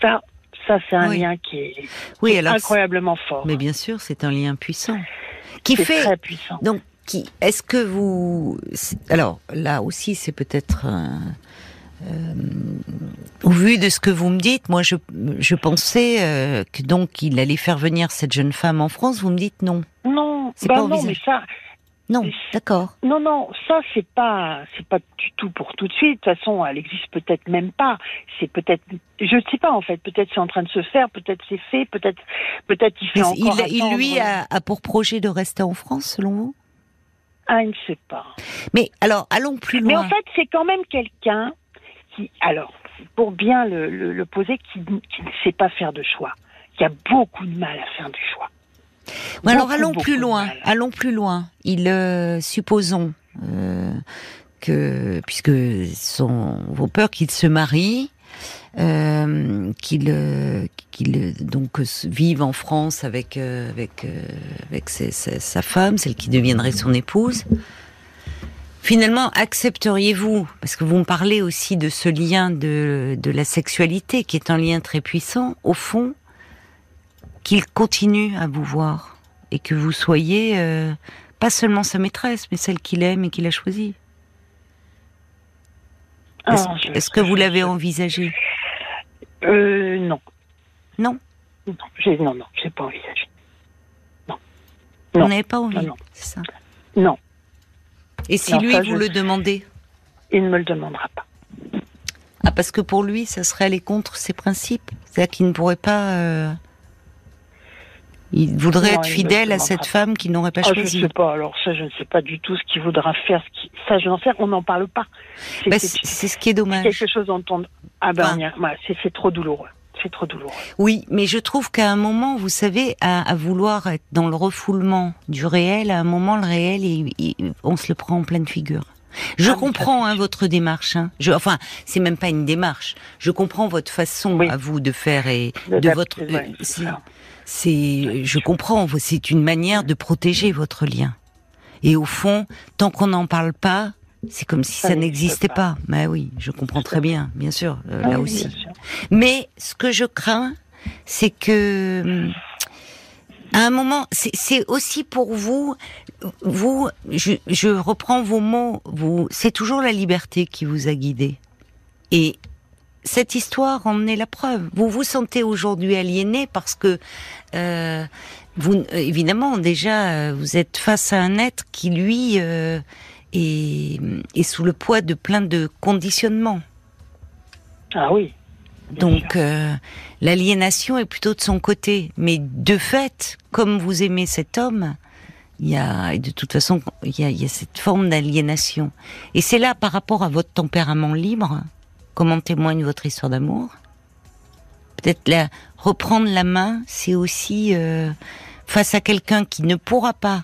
Ça, 0.00 0.22
ça 0.66 0.78
c'est 0.88 0.96
un 0.96 1.14
lien 1.14 1.36
qui 1.36 1.58
est, 1.58 1.88
oui, 2.22 2.38
incroyablement 2.38 3.16
fort. 3.28 3.46
Mais 3.46 3.56
bien 3.56 3.74
sûr, 3.74 4.00
c'est 4.00 4.24
un 4.24 4.30
lien 4.30 4.54
puissant. 4.54 4.98
Qui 5.62 5.76
fait 5.76 6.02
très 6.02 6.16
puissant. 6.16 6.58
Donc, 6.62 6.80
qui 7.06 7.28
est-ce 7.42 7.62
que 7.62 7.82
vous 7.84 8.58
alors 9.10 9.40
là 9.52 9.82
aussi, 9.82 10.14
c'est 10.14 10.32
peut-être 10.32 10.86
au 13.42 13.50
vu 13.50 13.78
de 13.78 13.88
ce 13.88 14.00
que 14.00 14.10
vous 14.10 14.30
me 14.30 14.38
dites, 14.38 14.68
moi 14.68 14.82
je, 14.82 14.96
je 15.38 15.54
pensais 15.54 16.16
euh, 16.20 16.64
que 16.72 16.82
donc 16.82 17.22
il 17.22 17.38
allait 17.38 17.56
faire 17.56 17.78
venir 17.78 18.10
cette 18.10 18.32
jeune 18.32 18.52
femme 18.52 18.80
en 18.80 18.88
France. 18.88 19.20
Vous 19.20 19.30
me 19.30 19.36
dites 19.36 19.62
non. 19.62 19.82
Non, 20.04 20.52
c'est 20.56 20.68
bah 20.68 20.74
pas 20.74 20.86
non, 20.88 21.02
mais 21.02 21.14
ça, 21.24 21.42
non, 22.08 22.30
d'accord. 22.52 22.96
Non, 23.02 23.18
non, 23.18 23.48
ça 23.66 23.80
c'est 23.94 24.06
pas, 24.06 24.60
c'est 24.76 24.86
pas 24.86 24.98
du 24.98 25.32
tout 25.36 25.50
pour 25.50 25.74
tout 25.74 25.88
de 25.88 25.92
suite. 25.94 26.22
De 26.22 26.30
toute 26.30 26.38
façon, 26.38 26.64
elle 26.64 26.78
existe 26.78 27.06
peut-être 27.10 27.48
même 27.48 27.72
pas. 27.72 27.98
C'est 28.38 28.50
peut-être, 28.50 28.82
je 29.20 29.36
ne 29.36 29.40
sais 29.50 29.58
pas 29.58 29.72
en 29.72 29.80
fait. 29.80 29.96
Peut-être 29.98 30.28
c'est 30.34 30.40
en 30.40 30.46
train 30.46 30.62
de 30.62 30.68
se 30.68 30.82
faire, 30.82 31.08
peut-être 31.10 31.42
c'est 31.48 31.60
fait, 31.70 31.86
peut-être, 31.86 32.22
peut-être 32.66 32.96
il 33.00 33.08
fait 33.08 33.22
encore. 33.22 33.58
Il, 33.66 33.76
il 33.76 33.96
lui 33.96 34.18
a, 34.18 34.46
a, 34.50 34.60
pour 34.60 34.82
projet 34.82 35.20
de 35.20 35.28
rester 35.28 35.62
en 35.62 35.74
France, 35.74 36.04
selon 36.16 36.30
vous? 36.32 36.54
Ah, 37.46 37.62
il 37.62 37.68
ne 37.68 37.74
sait 37.86 37.98
pas. 38.08 38.24
Mais 38.72 38.90
alors, 39.00 39.26
allons 39.30 39.56
plus 39.56 39.80
loin. 39.80 39.88
Mais 39.88 39.96
en 39.96 40.08
fait, 40.08 40.24
c'est 40.36 40.46
quand 40.46 40.64
même 40.64 40.80
quelqu'un 40.90 41.52
qui, 42.14 42.30
alors, 42.40 42.72
pour 43.16 43.32
bien 43.32 43.64
le, 43.66 44.12
le, 44.12 44.26
poser, 44.26 44.58
qui, 44.58 44.80
qui 44.84 45.22
ne 45.22 45.30
sait 45.42 45.52
pas 45.52 45.68
faire 45.68 45.92
de 45.92 46.02
choix, 46.02 46.32
qui 46.76 46.84
a 46.84 46.90
beaucoup 47.10 47.46
de 47.46 47.58
mal 47.58 47.78
à 47.78 47.86
faire 47.96 48.10
du 48.10 48.20
choix 48.34 48.50
alors 49.46 49.70
allons 49.70 49.92
plus 49.92 50.18
loin. 50.18 50.48
Allons 50.64 50.90
plus 50.90 51.12
loin. 51.12 51.48
Il 51.64 51.88
euh, 51.88 52.40
supposons 52.40 53.12
euh, 53.42 53.92
que 54.60 55.20
puisque 55.26 55.50
sont 55.94 56.60
vos 56.68 56.86
peurs 56.86 57.10
qu'il 57.10 57.30
se 57.30 57.46
marie, 57.46 58.10
euh, 58.78 59.72
qu'il 59.80 60.68
qu'il 60.90 61.34
donc 61.44 61.80
vive 62.04 62.42
en 62.42 62.52
France 62.52 63.04
avec 63.04 63.36
avec 63.36 64.06
avec 64.70 64.88
sa 64.88 65.62
femme, 65.62 65.98
celle 65.98 66.14
qui 66.14 66.30
deviendrait 66.30 66.72
son 66.72 66.92
épouse. 66.92 67.44
Finalement, 68.84 69.30
accepteriez-vous, 69.30 70.46
parce 70.60 70.76
que 70.76 70.84
vous 70.84 70.98
me 70.98 71.04
parlez 71.04 71.40
aussi 71.40 71.78
de 71.78 71.88
ce 71.88 72.10
lien 72.10 72.50
de, 72.50 73.16
de 73.18 73.30
la 73.30 73.44
sexualité, 73.46 74.24
qui 74.24 74.36
est 74.36 74.50
un 74.50 74.58
lien 74.58 74.80
très 74.80 75.00
puissant, 75.00 75.54
au 75.64 75.72
fond, 75.72 76.12
qu'il 77.44 77.64
continue 77.64 78.36
à 78.36 78.46
vous 78.46 78.62
voir 78.62 79.16
et 79.52 79.58
que 79.58 79.74
vous 79.74 79.90
soyez 79.90 80.58
euh, 80.58 80.92
pas 81.40 81.48
seulement 81.48 81.82
sa 81.82 81.98
maîtresse, 81.98 82.50
mais 82.50 82.58
celle 82.58 82.78
qu'il 82.78 83.02
aime 83.02 83.24
et 83.24 83.30
qu'il 83.30 83.46
a 83.46 83.50
choisie? 83.50 83.94
Ah, 86.44 86.56
est-ce 86.92 87.08
que 87.08 87.20
vous 87.20 87.36
l'avez 87.36 87.62
envisagé? 87.62 88.34
Euh, 89.44 89.98
Non. 89.98 90.20
Non? 90.98 91.18
Non, 91.66 91.74
j'ai, 92.00 92.18
non, 92.18 92.36
pas 92.76 92.84
envisagé. 92.84 93.28
Non. 94.28 94.36
Vous 95.14 95.26
n'avez 95.26 95.42
pas 95.42 95.58
envie, 95.58 95.88
c'est 96.12 96.34
ça? 96.34 96.42
Non. 96.96 97.16
Et 98.28 98.38
si 98.38 98.56
lui, 98.58 98.78
vous 98.80 98.96
le 98.96 99.08
demandez 99.08 99.64
Il 100.32 100.44
ne 100.44 100.48
me 100.50 100.58
le 100.58 100.64
demandera 100.64 101.08
pas. 101.14 101.24
Ah, 102.46 102.50
parce 102.50 102.70
que 102.70 102.80
pour 102.80 103.02
lui, 103.02 103.26
ça 103.26 103.42
serait 103.42 103.64
aller 103.64 103.80
contre 103.80 104.16
ses 104.16 104.32
principes 104.32 104.90
C'est-à-dire 105.06 105.30
qu'il 105.30 105.46
ne 105.46 105.52
pourrait 105.52 105.76
pas... 105.76 106.12
Euh, 106.12 106.52
il 108.36 108.56
voudrait 108.56 108.94
être 108.94 109.06
fidèle 109.06 109.52
à 109.52 109.60
cette 109.60 109.86
femme 109.86 110.16
qu'il 110.16 110.32
n'aurait 110.32 110.50
pas 110.50 110.62
ah, 110.64 110.74
choisie. 110.74 110.98
Je 110.98 111.04
ne 111.04 111.08
sais 111.08 111.14
pas. 111.14 111.32
Alors 111.32 111.54
ça, 111.64 111.72
je 111.72 111.84
ne 111.84 111.90
sais 111.90 112.04
pas 112.04 112.20
du 112.20 112.40
tout 112.40 112.56
ce 112.56 112.62
qu'il 112.64 112.82
voudra 112.82 113.14
faire. 113.28 113.42
Ce 113.54 113.68
Ça, 113.88 113.98
je 113.98 114.08
n'en 114.08 114.18
sais. 114.18 114.30
On 114.38 114.48
n'en 114.48 114.62
parle 114.62 114.88
pas. 114.88 115.06
C'est 115.36 115.70
bah, 115.70 115.78
ce 115.78 116.36
qui 116.36 116.50
est 116.50 116.54
dommage. 116.54 116.82
Quelque 116.82 117.06
chose 117.06 117.26
d'entendre. 117.26 117.68
Ah 118.00 118.12
ben, 118.12 118.50
c'est 118.86 119.12
trop 119.12 119.30
douloureux. 119.30 119.68
C'est 120.02 120.10
trop 120.10 120.26
douloureux. 120.26 120.52
Oui, 120.78 121.04
mais 121.08 121.26
je 121.26 121.38
trouve 121.38 121.70
qu'à 121.70 121.90
un 121.90 121.96
moment, 121.96 122.36
vous 122.36 122.48
savez, 122.48 122.96
à, 123.00 123.34
vouloir 123.34 123.86
être 123.86 124.04
dans 124.12 124.28
le 124.28 124.36
refoulement 124.36 125.14
du 125.28 125.46
réel, 125.46 125.90
à 125.90 125.98
un 125.98 126.04
moment, 126.04 126.36
le 126.36 126.46
réel, 126.46 127.10
on 127.62 127.76
se 127.76 127.86
le 127.88 127.94
prend 127.94 128.18
en 128.18 128.22
pleine 128.22 128.46
figure. 128.46 128.84
Je 129.38 129.50
ah, 129.50 129.54
comprends 129.54 130.04
hein, 130.04 130.16
votre 130.16 130.46
démarche. 130.46 130.96
Hein. 130.96 131.10
Je, 131.20 131.32
enfin, 131.32 131.58
c'est 131.86 132.00
même 132.00 132.16
pas 132.16 132.28
une 132.28 132.44
démarche. 132.44 132.96
Je 133.18 133.30
comprends 133.30 133.68
votre 133.68 133.92
façon 133.92 134.40
à 134.40 134.56
vous 134.56 134.80
de 134.80 134.92
faire 134.92 135.26
et 135.28 135.52
de, 135.68 135.90
votre 135.90 136.20
c'est, 137.44 138.24
je 138.24 138.38
comprends, 138.38 138.86
c'est 138.98 139.30
une 139.30 139.42
manière 139.42 139.84
de 139.84 139.94
protéger 139.94 140.50
votre 140.50 140.86
lien. 140.86 141.14
Et 141.82 141.96
au 141.96 142.06
fond, 142.06 142.46
tant 142.78 142.90
qu'on 142.90 143.08
n'en 143.08 143.26
parle 143.26 143.52
pas, 143.52 143.92
c'est 144.30 144.46
comme 144.46 144.64
si 144.64 144.80
ça, 144.80 144.94
n'existait 144.94 145.48
pas. 145.48 145.76
Mais 145.88 146.06
oui, 146.06 146.30
je 146.38 146.50
comprends 146.50 146.82
très 146.82 147.00
bien, 147.00 147.30
bien 147.34 147.50
sûr, 147.50 147.78
euh, 147.90 148.02
là 148.02 148.20
aussi. 148.20 148.48
Mais 149.10 149.48
ce 149.56 149.74
que 149.74 149.92
je 149.92 150.04
crains, 150.04 150.54
c'est 151.06 151.30
que 151.30 152.30
à 153.52 153.58
un 153.58 153.70
moment, 153.70 154.06
c'est 154.10 154.64
aussi 154.68 155.04
pour 155.04 155.32
vous, 155.34 155.76
vous, 156.42 156.88
je, 157.08 157.34
je 157.46 157.68
reprends 157.68 158.22
vos 158.22 158.40
mots, 158.40 158.82
vous, 158.84 159.28
c'est 159.30 159.52
toujours 159.52 159.80
la 159.80 159.92
liberté 159.92 160.44
qui 160.46 160.64
vous 160.64 160.88
a 160.88 160.94
guidé. 160.94 161.36
Et 162.10 162.36
cette 163.04 163.34
histoire 163.34 163.86
en 163.86 164.06
est 164.06 164.16
la 164.16 164.26
preuve. 164.26 164.68
Vous 164.74 164.88
vous 164.88 165.04
sentez 165.04 165.42
aujourd'hui 165.42 165.94
aliéné 165.94 166.48
parce 166.52 166.74
que 166.74 166.98
euh, 167.54 168.04
vous, 168.56 168.84
évidemment, 168.92 169.58
déjà, 169.58 170.32
vous 170.32 170.56
êtes 170.56 170.76
face 170.76 171.12
à 171.12 171.20
un 171.20 171.38
être 171.38 171.64
qui, 171.70 171.90
lui, 171.90 172.40
euh, 172.40 172.80
est, 173.34 174.42
sous 174.42 174.64
le 174.64 174.72
poids 174.72 175.00
de 175.00 175.14
plein 175.14 175.40
de 175.40 175.68
conditionnements. 175.80 176.60
Ah 177.94 178.12
oui. 178.12 178.32
Donc, 178.90 179.36
euh, 179.36 179.74
l'aliénation 180.20 180.98
est 180.98 181.04
plutôt 181.04 181.34
de 181.34 181.40
son 181.40 181.58
côté. 181.58 182.12
Mais 182.16 182.38
de 182.38 182.78
fait, 182.78 183.38
comme 183.50 183.78
vous 183.78 184.02
aimez 184.02 184.26
cet 184.26 184.58
homme, 184.58 184.96
il 185.60 185.68
y 185.68 185.76
a, 185.76 186.16
de 186.18 186.30
toute 186.30 186.52
façon, 186.52 186.80
il 187.02 187.18
y 187.18 187.24
a, 187.24 187.30
il 187.30 187.40
y 187.40 187.44
a 187.44 187.48
cette 187.48 187.78
forme 187.78 188.08
d'aliénation. 188.08 188.90
Et 189.34 189.40
c'est 189.40 189.58
là, 189.58 189.74
par 189.74 189.92
rapport 189.92 190.22
à 190.22 190.28
votre 190.28 190.50
tempérament 190.50 191.14
libre, 191.14 191.62
comment 192.14 192.40
témoigne 192.40 192.84
votre 192.84 193.06
histoire 193.06 193.30
d'amour. 193.30 193.70
Peut-être 194.96 195.28
la, 195.28 195.48
reprendre 195.76 196.28
la 196.28 196.44
main, 196.44 196.82
c'est 196.86 197.14
aussi 197.14 197.74
euh, 197.74 198.10
face 198.66 198.94
à 198.94 199.00
quelqu'un 199.00 199.44
qui 199.44 199.62
ne 199.62 199.76
pourra 199.76 200.12
pas 200.12 200.42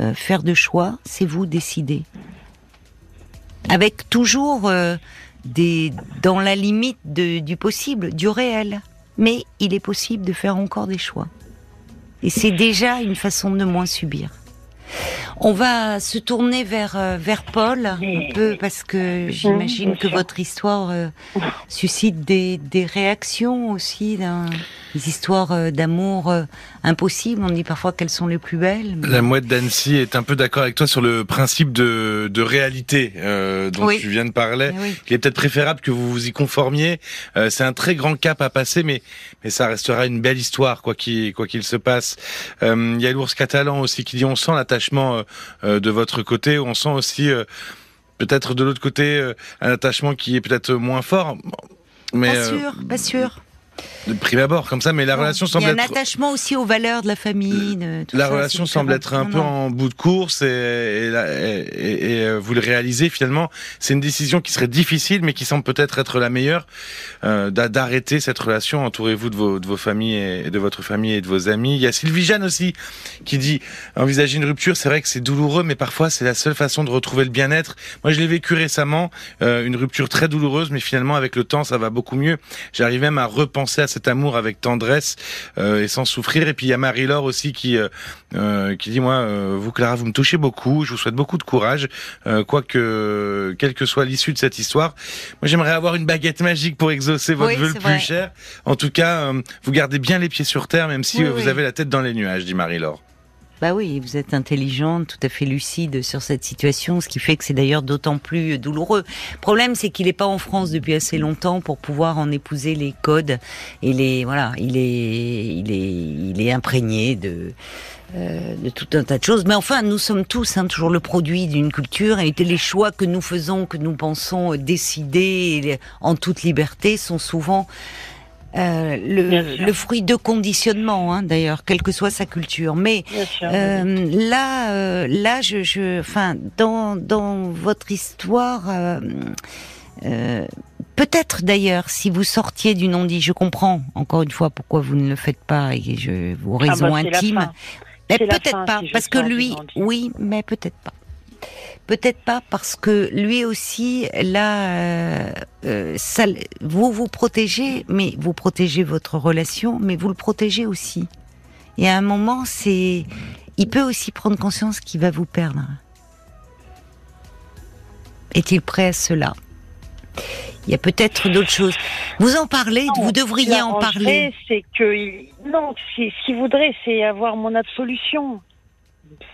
euh, 0.00 0.14
faire 0.14 0.42
de 0.42 0.54
choix, 0.54 0.98
c'est 1.04 1.26
vous 1.26 1.46
décider. 1.46 2.02
Avec 3.68 4.08
toujours 4.10 4.68
euh, 4.68 4.96
des 5.44 5.92
dans 6.22 6.40
la 6.40 6.54
limite 6.54 6.98
du 7.04 7.56
possible, 7.56 8.14
du 8.14 8.28
réel. 8.28 8.80
Mais 9.16 9.44
il 9.60 9.74
est 9.74 9.80
possible 9.80 10.24
de 10.24 10.32
faire 10.32 10.56
encore 10.56 10.86
des 10.86 10.98
choix. 10.98 11.28
Et 12.22 12.30
c'est 12.30 12.50
déjà 12.50 13.00
une 13.00 13.14
façon 13.14 13.50
de 13.50 13.64
moins 13.64 13.86
subir. 13.86 14.30
On 15.40 15.52
va 15.52 16.00
se 16.00 16.18
tourner 16.18 16.64
vers 16.64 16.94
euh, 16.96 17.16
vers 17.20 17.42
Paul 17.42 17.86
un 17.86 17.98
peu 18.34 18.56
parce 18.58 18.82
que 18.82 19.26
j'imagine 19.30 19.96
que 19.96 20.06
votre 20.06 20.38
histoire 20.38 20.90
euh, 20.90 21.08
suscite 21.68 22.20
des, 22.20 22.58
des 22.58 22.86
réactions 22.86 23.70
aussi, 23.70 24.16
des 24.16 25.08
histoires 25.08 25.52
euh, 25.52 25.70
d'amour 25.70 26.32
impossibles. 26.82 27.42
On 27.42 27.50
dit 27.50 27.64
parfois 27.64 27.92
qu'elles 27.92 28.10
sont 28.10 28.26
les 28.26 28.38
plus 28.38 28.58
belles. 28.58 29.00
La 29.02 29.22
mouette 29.22 29.46
d'Annecy 29.46 29.96
est 29.96 30.14
un 30.16 30.22
peu 30.22 30.36
d'accord 30.36 30.62
avec 30.62 30.76
toi 30.76 30.86
sur 30.86 31.00
le 31.00 31.24
principe 31.24 31.72
de, 31.72 32.30
de 32.32 32.42
réalité 32.42 33.12
dont 33.72 33.88
tu 33.88 34.08
viens 34.08 34.24
de 34.24 34.32
parler. 34.32 34.70
Il 35.08 35.14
est 35.14 35.18
peut-être 35.18 35.34
préférable 35.34 35.80
que 35.80 35.90
vous 35.90 36.10
vous 36.10 36.28
y 36.28 36.32
conformiez. 36.32 37.00
C'est 37.48 37.64
un 37.64 37.72
très 37.72 37.94
grand 37.94 38.16
cap 38.16 38.40
à 38.40 38.50
passer, 38.50 38.82
mais 38.82 39.02
mais 39.42 39.50
ça 39.50 39.66
restera 39.66 40.06
une 40.06 40.20
belle 40.20 40.38
histoire 40.38 40.80
quoi 40.82 40.94
qu'il 40.94 41.32
quoi 41.34 41.46
qu'il 41.46 41.64
se 41.64 41.76
passe. 41.76 42.16
Il 42.62 43.00
y 43.00 43.06
a 43.06 43.12
l'ours 43.12 43.34
catalan 43.34 43.80
aussi 43.80 44.04
qui 44.04 44.16
dit 44.16 44.24
on 44.24 44.36
sent 44.36 44.52
l'attachement 44.52 45.23
euh, 45.23 45.23
de 45.62 45.90
votre 45.90 46.22
côté 46.22 46.58
On 46.58 46.74
sent 46.74 46.90
aussi 46.90 47.30
euh, 47.30 47.44
peut-être 48.18 48.54
de 48.54 48.64
l'autre 48.64 48.80
côté 48.80 49.18
euh, 49.18 49.34
un 49.60 49.72
attachement 49.72 50.14
qui 50.14 50.36
est 50.36 50.40
peut-être 50.40 50.72
moins 50.74 51.02
fort. 51.02 51.36
Mais 52.12 52.32
pas 52.32 52.44
sûr, 52.44 52.72
pas 52.88 52.98
sûr. 52.98 53.43
De 54.06 54.12
prime 54.12 54.40
abord 54.40 54.68
comme 54.68 54.82
ça, 54.82 54.92
mais 54.92 55.04
la 55.04 55.16
relation 55.16 55.46
semble 55.46 55.64
être... 55.64 55.72
Il 55.72 55.76
y 55.76 55.80
a 55.80 55.82
un 55.82 55.86
attachement 55.86 56.30
aussi 56.30 56.56
aux 56.56 56.64
valeurs 56.64 57.02
de 57.02 57.08
la 57.08 57.16
famille. 57.16 57.76
De, 57.76 58.04
la 58.12 58.28
relation 58.28 58.66
semble 58.66 58.92
être 58.92 59.14
un 59.14 59.24
peu 59.24 59.38
en 59.38 59.70
bout 59.70 59.88
de 59.88 59.94
course 59.94 60.42
et, 60.42 60.46
et, 60.46 61.10
et, 61.10 62.12
et, 62.12 62.26
euh, 62.26 62.38
vous 62.38 62.54
le 62.54 62.60
réalisez 62.60 63.08
finalement. 63.08 63.50
C'est 63.80 63.94
une 63.94 64.00
décision 64.00 64.40
qui 64.40 64.52
serait 64.52 64.68
difficile, 64.68 65.22
mais 65.22 65.32
qui 65.32 65.44
semble 65.44 65.64
peut-être 65.64 65.98
être 65.98 66.20
la 66.20 66.30
meilleure 66.30 66.66
euh, 67.24 67.50
d'arrêter 67.50 68.20
cette 68.20 68.38
relation. 68.38 68.84
Entourez-vous 68.84 69.30
de 69.30 69.36
vos, 69.36 69.58
de 69.58 69.66
vos 69.66 69.76
familles 69.76 70.16
et 70.16 70.50
de 70.50 70.58
votre 70.58 70.82
famille 70.82 71.14
et 71.14 71.20
de 71.20 71.28
vos 71.28 71.48
amis. 71.48 71.76
Il 71.76 71.80
y 71.80 71.86
a 71.86 71.92
Sylvie 71.92 72.24
Jeanne 72.24 72.44
aussi 72.44 72.74
qui 73.24 73.38
dit 73.38 73.60
envisager 73.96 74.36
une 74.36 74.44
rupture. 74.44 74.76
C'est 74.76 74.88
vrai 74.88 75.00
que 75.00 75.08
c'est 75.08 75.20
douloureux, 75.20 75.62
mais 75.62 75.76
parfois 75.76 76.10
c'est 76.10 76.24
la 76.24 76.34
seule 76.34 76.54
façon 76.54 76.84
de 76.84 76.90
retrouver 76.90 77.24
le 77.24 77.30
bien-être. 77.30 77.76
Moi, 78.02 78.12
je 78.12 78.20
l'ai 78.20 78.26
vécu 78.26 78.54
récemment, 78.54 79.10
euh, 79.42 79.64
une 79.64 79.76
rupture 79.76 80.08
très 80.08 80.28
douloureuse, 80.28 80.70
mais 80.70 80.80
finalement 80.80 81.16
avec 81.16 81.36
le 81.36 81.44
temps, 81.44 81.64
ça 81.64 81.78
va 81.78 81.90
beaucoup 81.90 82.16
mieux. 82.16 82.36
J'arrive 82.72 83.00
même 83.00 83.18
à 83.18 83.26
repenser 83.26 83.63
à 83.64 83.86
cet 83.86 84.08
amour 84.08 84.36
avec 84.36 84.60
tendresse 84.60 85.16
euh, 85.58 85.82
et 85.82 85.88
sans 85.88 86.04
souffrir. 86.04 86.48
Et 86.48 86.54
puis 86.54 86.66
il 86.66 86.70
y 86.70 86.72
a 86.72 86.78
Marie-Laure 86.78 87.24
aussi 87.24 87.52
qui 87.52 87.76
euh, 87.76 87.88
euh 88.34 88.76
qui 88.76 88.90
dit 88.90 89.00
moi, 89.00 89.14
euh, 89.14 89.56
vous 89.58 89.72
Clara, 89.72 89.94
vous 89.94 90.06
me 90.06 90.12
touchez 90.12 90.36
beaucoup. 90.36 90.84
Je 90.84 90.92
vous 90.92 90.98
souhaite 90.98 91.14
beaucoup 91.14 91.38
de 91.38 91.42
courage, 91.42 91.88
euh, 92.26 92.44
quoique 92.44 93.54
quelle 93.58 93.74
que 93.74 93.86
soit 93.86 94.04
l'issue 94.04 94.32
de 94.32 94.38
cette 94.38 94.58
histoire. 94.58 94.94
Moi, 95.42 95.48
j'aimerais 95.48 95.72
avoir 95.72 95.94
une 95.94 96.06
baguette 96.06 96.40
magique 96.40 96.76
pour 96.76 96.90
exaucer 96.90 97.34
votre 97.34 97.58
vœu 97.58 97.68
le 97.68 97.74
plus 97.74 97.98
cher. 97.98 98.30
En 98.64 98.76
tout 98.76 98.90
cas, 98.90 99.32
vous 99.62 99.72
gardez 99.72 99.98
bien 99.98 100.18
les 100.18 100.28
pieds 100.28 100.44
sur 100.44 100.68
terre, 100.68 100.88
même 100.88 101.04
si 101.04 101.18
oui, 101.18 101.28
vous 101.28 101.42
oui. 101.42 101.48
avez 101.48 101.62
la 101.62 101.72
tête 101.72 101.88
dans 101.88 102.00
les 102.00 102.14
nuages, 102.14 102.44
dit 102.44 102.54
Marie-Laure. 102.54 103.03
Bah 103.64 103.72
oui, 103.72 103.98
vous 103.98 104.18
êtes 104.18 104.34
intelligente, 104.34 105.06
tout 105.06 105.26
à 105.26 105.30
fait 105.30 105.46
lucide 105.46 106.02
sur 106.02 106.20
cette 106.20 106.44
situation, 106.44 107.00
ce 107.00 107.08
qui 107.08 107.18
fait 107.18 107.34
que 107.38 107.44
c'est 107.46 107.54
d'ailleurs 107.54 107.80
d'autant 107.80 108.18
plus 108.18 108.58
douloureux. 108.58 109.04
Le 109.32 109.38
problème, 109.38 109.74
c'est 109.74 109.88
qu'il 109.88 110.04
n'est 110.04 110.12
pas 110.12 110.26
en 110.26 110.36
France 110.36 110.70
depuis 110.70 110.92
assez 110.92 111.16
longtemps 111.16 111.62
pour 111.62 111.78
pouvoir 111.78 112.18
en 112.18 112.30
épouser 112.30 112.74
les 112.74 112.92
codes 113.00 113.38
et 113.80 113.94
les 113.94 114.26
voilà, 114.26 114.52
il 114.58 114.76
est 114.76 115.46
il 115.56 115.72
est 115.72 116.32
il 116.32 116.42
est 116.42 116.52
imprégné 116.52 117.16
de 117.16 117.52
euh, 118.14 118.54
de 118.54 118.68
tout 118.68 118.86
un 118.92 119.02
tas 119.02 119.16
de 119.16 119.24
choses. 119.24 119.46
Mais 119.46 119.54
enfin, 119.54 119.80
nous 119.80 119.96
sommes 119.96 120.26
tous 120.26 120.58
hein, 120.58 120.66
toujours 120.66 120.90
le 120.90 121.00
produit 121.00 121.46
d'une 121.46 121.72
culture 121.72 122.18
et 122.18 122.34
les 122.36 122.58
choix 122.58 122.92
que 122.92 123.06
nous 123.06 123.22
faisons, 123.22 123.64
que 123.64 123.78
nous 123.78 123.96
pensons 123.96 124.56
décider 124.56 125.80
en 126.02 126.16
toute 126.16 126.42
liberté 126.42 126.98
sont 126.98 127.18
souvent 127.18 127.66
euh, 128.56 128.96
le, 128.96 129.64
le, 129.64 129.72
fruit 129.72 130.02
de 130.02 130.14
conditionnement, 130.14 131.12
hein, 131.12 131.22
d'ailleurs, 131.22 131.64
quelle 131.64 131.82
que 131.82 131.90
soit 131.92 132.10
sa 132.10 132.24
culture. 132.24 132.76
Mais 132.76 133.04
euh, 133.42 134.08
là, 134.12 134.70
euh, 134.70 135.06
là, 135.08 135.40
je, 135.40 135.62
je, 135.62 136.00
enfin, 136.00 136.36
dans 136.56 136.96
dans 136.96 137.50
votre 137.50 137.90
histoire. 137.90 138.62
Euh, 140.04 140.46
peut-être 140.96 141.42
d'ailleurs, 141.42 141.90
si 141.90 142.10
vous 142.10 142.24
sortiez 142.24 142.74
du 142.74 142.88
non-dit, 142.88 143.20
je 143.20 143.32
comprends 143.32 143.82
encore 143.94 144.22
une 144.22 144.30
fois 144.30 144.50
pourquoi 144.50 144.80
vous 144.80 144.96
ne 144.96 145.08
le 145.08 145.16
faites 145.16 145.42
pas 145.44 145.74
et 145.74 145.96
je, 145.96 146.34
vos 146.34 146.56
raisons 146.56 146.94
ah 146.94 147.02
bah, 147.02 147.08
intimes. 147.08 147.50
Mais 148.08 148.18
peut-être 148.18 148.64
pas, 148.66 148.80
si 148.80 148.90
parce 148.90 149.08
que 149.08 149.18
lui, 149.18 149.56
oui, 149.76 150.12
mais 150.18 150.42
peut-être 150.42 150.76
pas. 150.76 150.92
Peut-être 151.86 152.20
pas 152.20 152.40
parce 152.48 152.76
que 152.76 153.10
lui 153.12 153.44
aussi, 153.44 154.08
là, 154.22 154.68
euh, 154.68 155.32
euh, 155.66 155.94
ça, 155.98 156.24
vous 156.62 156.90
vous 156.90 157.08
protégez, 157.08 157.84
mais 157.88 158.14
vous 158.16 158.32
protégez 158.32 158.84
votre 158.84 159.18
relation, 159.18 159.78
mais 159.78 159.96
vous 159.96 160.08
le 160.08 160.14
protégez 160.14 160.64
aussi. 160.64 161.06
Et 161.76 161.88
à 161.88 161.96
un 161.96 162.00
moment, 162.00 162.44
c'est, 162.46 163.04
il 163.58 163.68
peut 163.68 163.82
aussi 163.82 164.12
prendre 164.12 164.38
conscience 164.38 164.80
qu'il 164.80 165.00
va 165.00 165.10
vous 165.10 165.26
perdre. 165.26 165.62
Est-il 168.34 168.62
prêt 168.62 168.86
à 168.86 168.92
cela? 168.94 169.34
Il 170.66 170.70
y 170.70 170.74
a 170.74 170.78
peut-être 170.78 171.28
d'autres 171.28 171.50
choses. 171.50 171.76
Vous 172.18 172.36
en 172.36 172.46
parlez, 172.46 172.86
non, 172.86 173.04
vous 173.04 173.12
devriez 173.12 173.60
en 173.60 173.74
parler. 173.74 174.32
C'est 174.48 174.64
que 174.78 175.50
non, 175.50 175.74
ce 175.96 176.24
qu'il 176.24 176.36
voudrait, 176.36 176.74
c'est 176.84 177.04
avoir 177.04 177.36
mon 177.36 177.54
absolution 177.54 178.40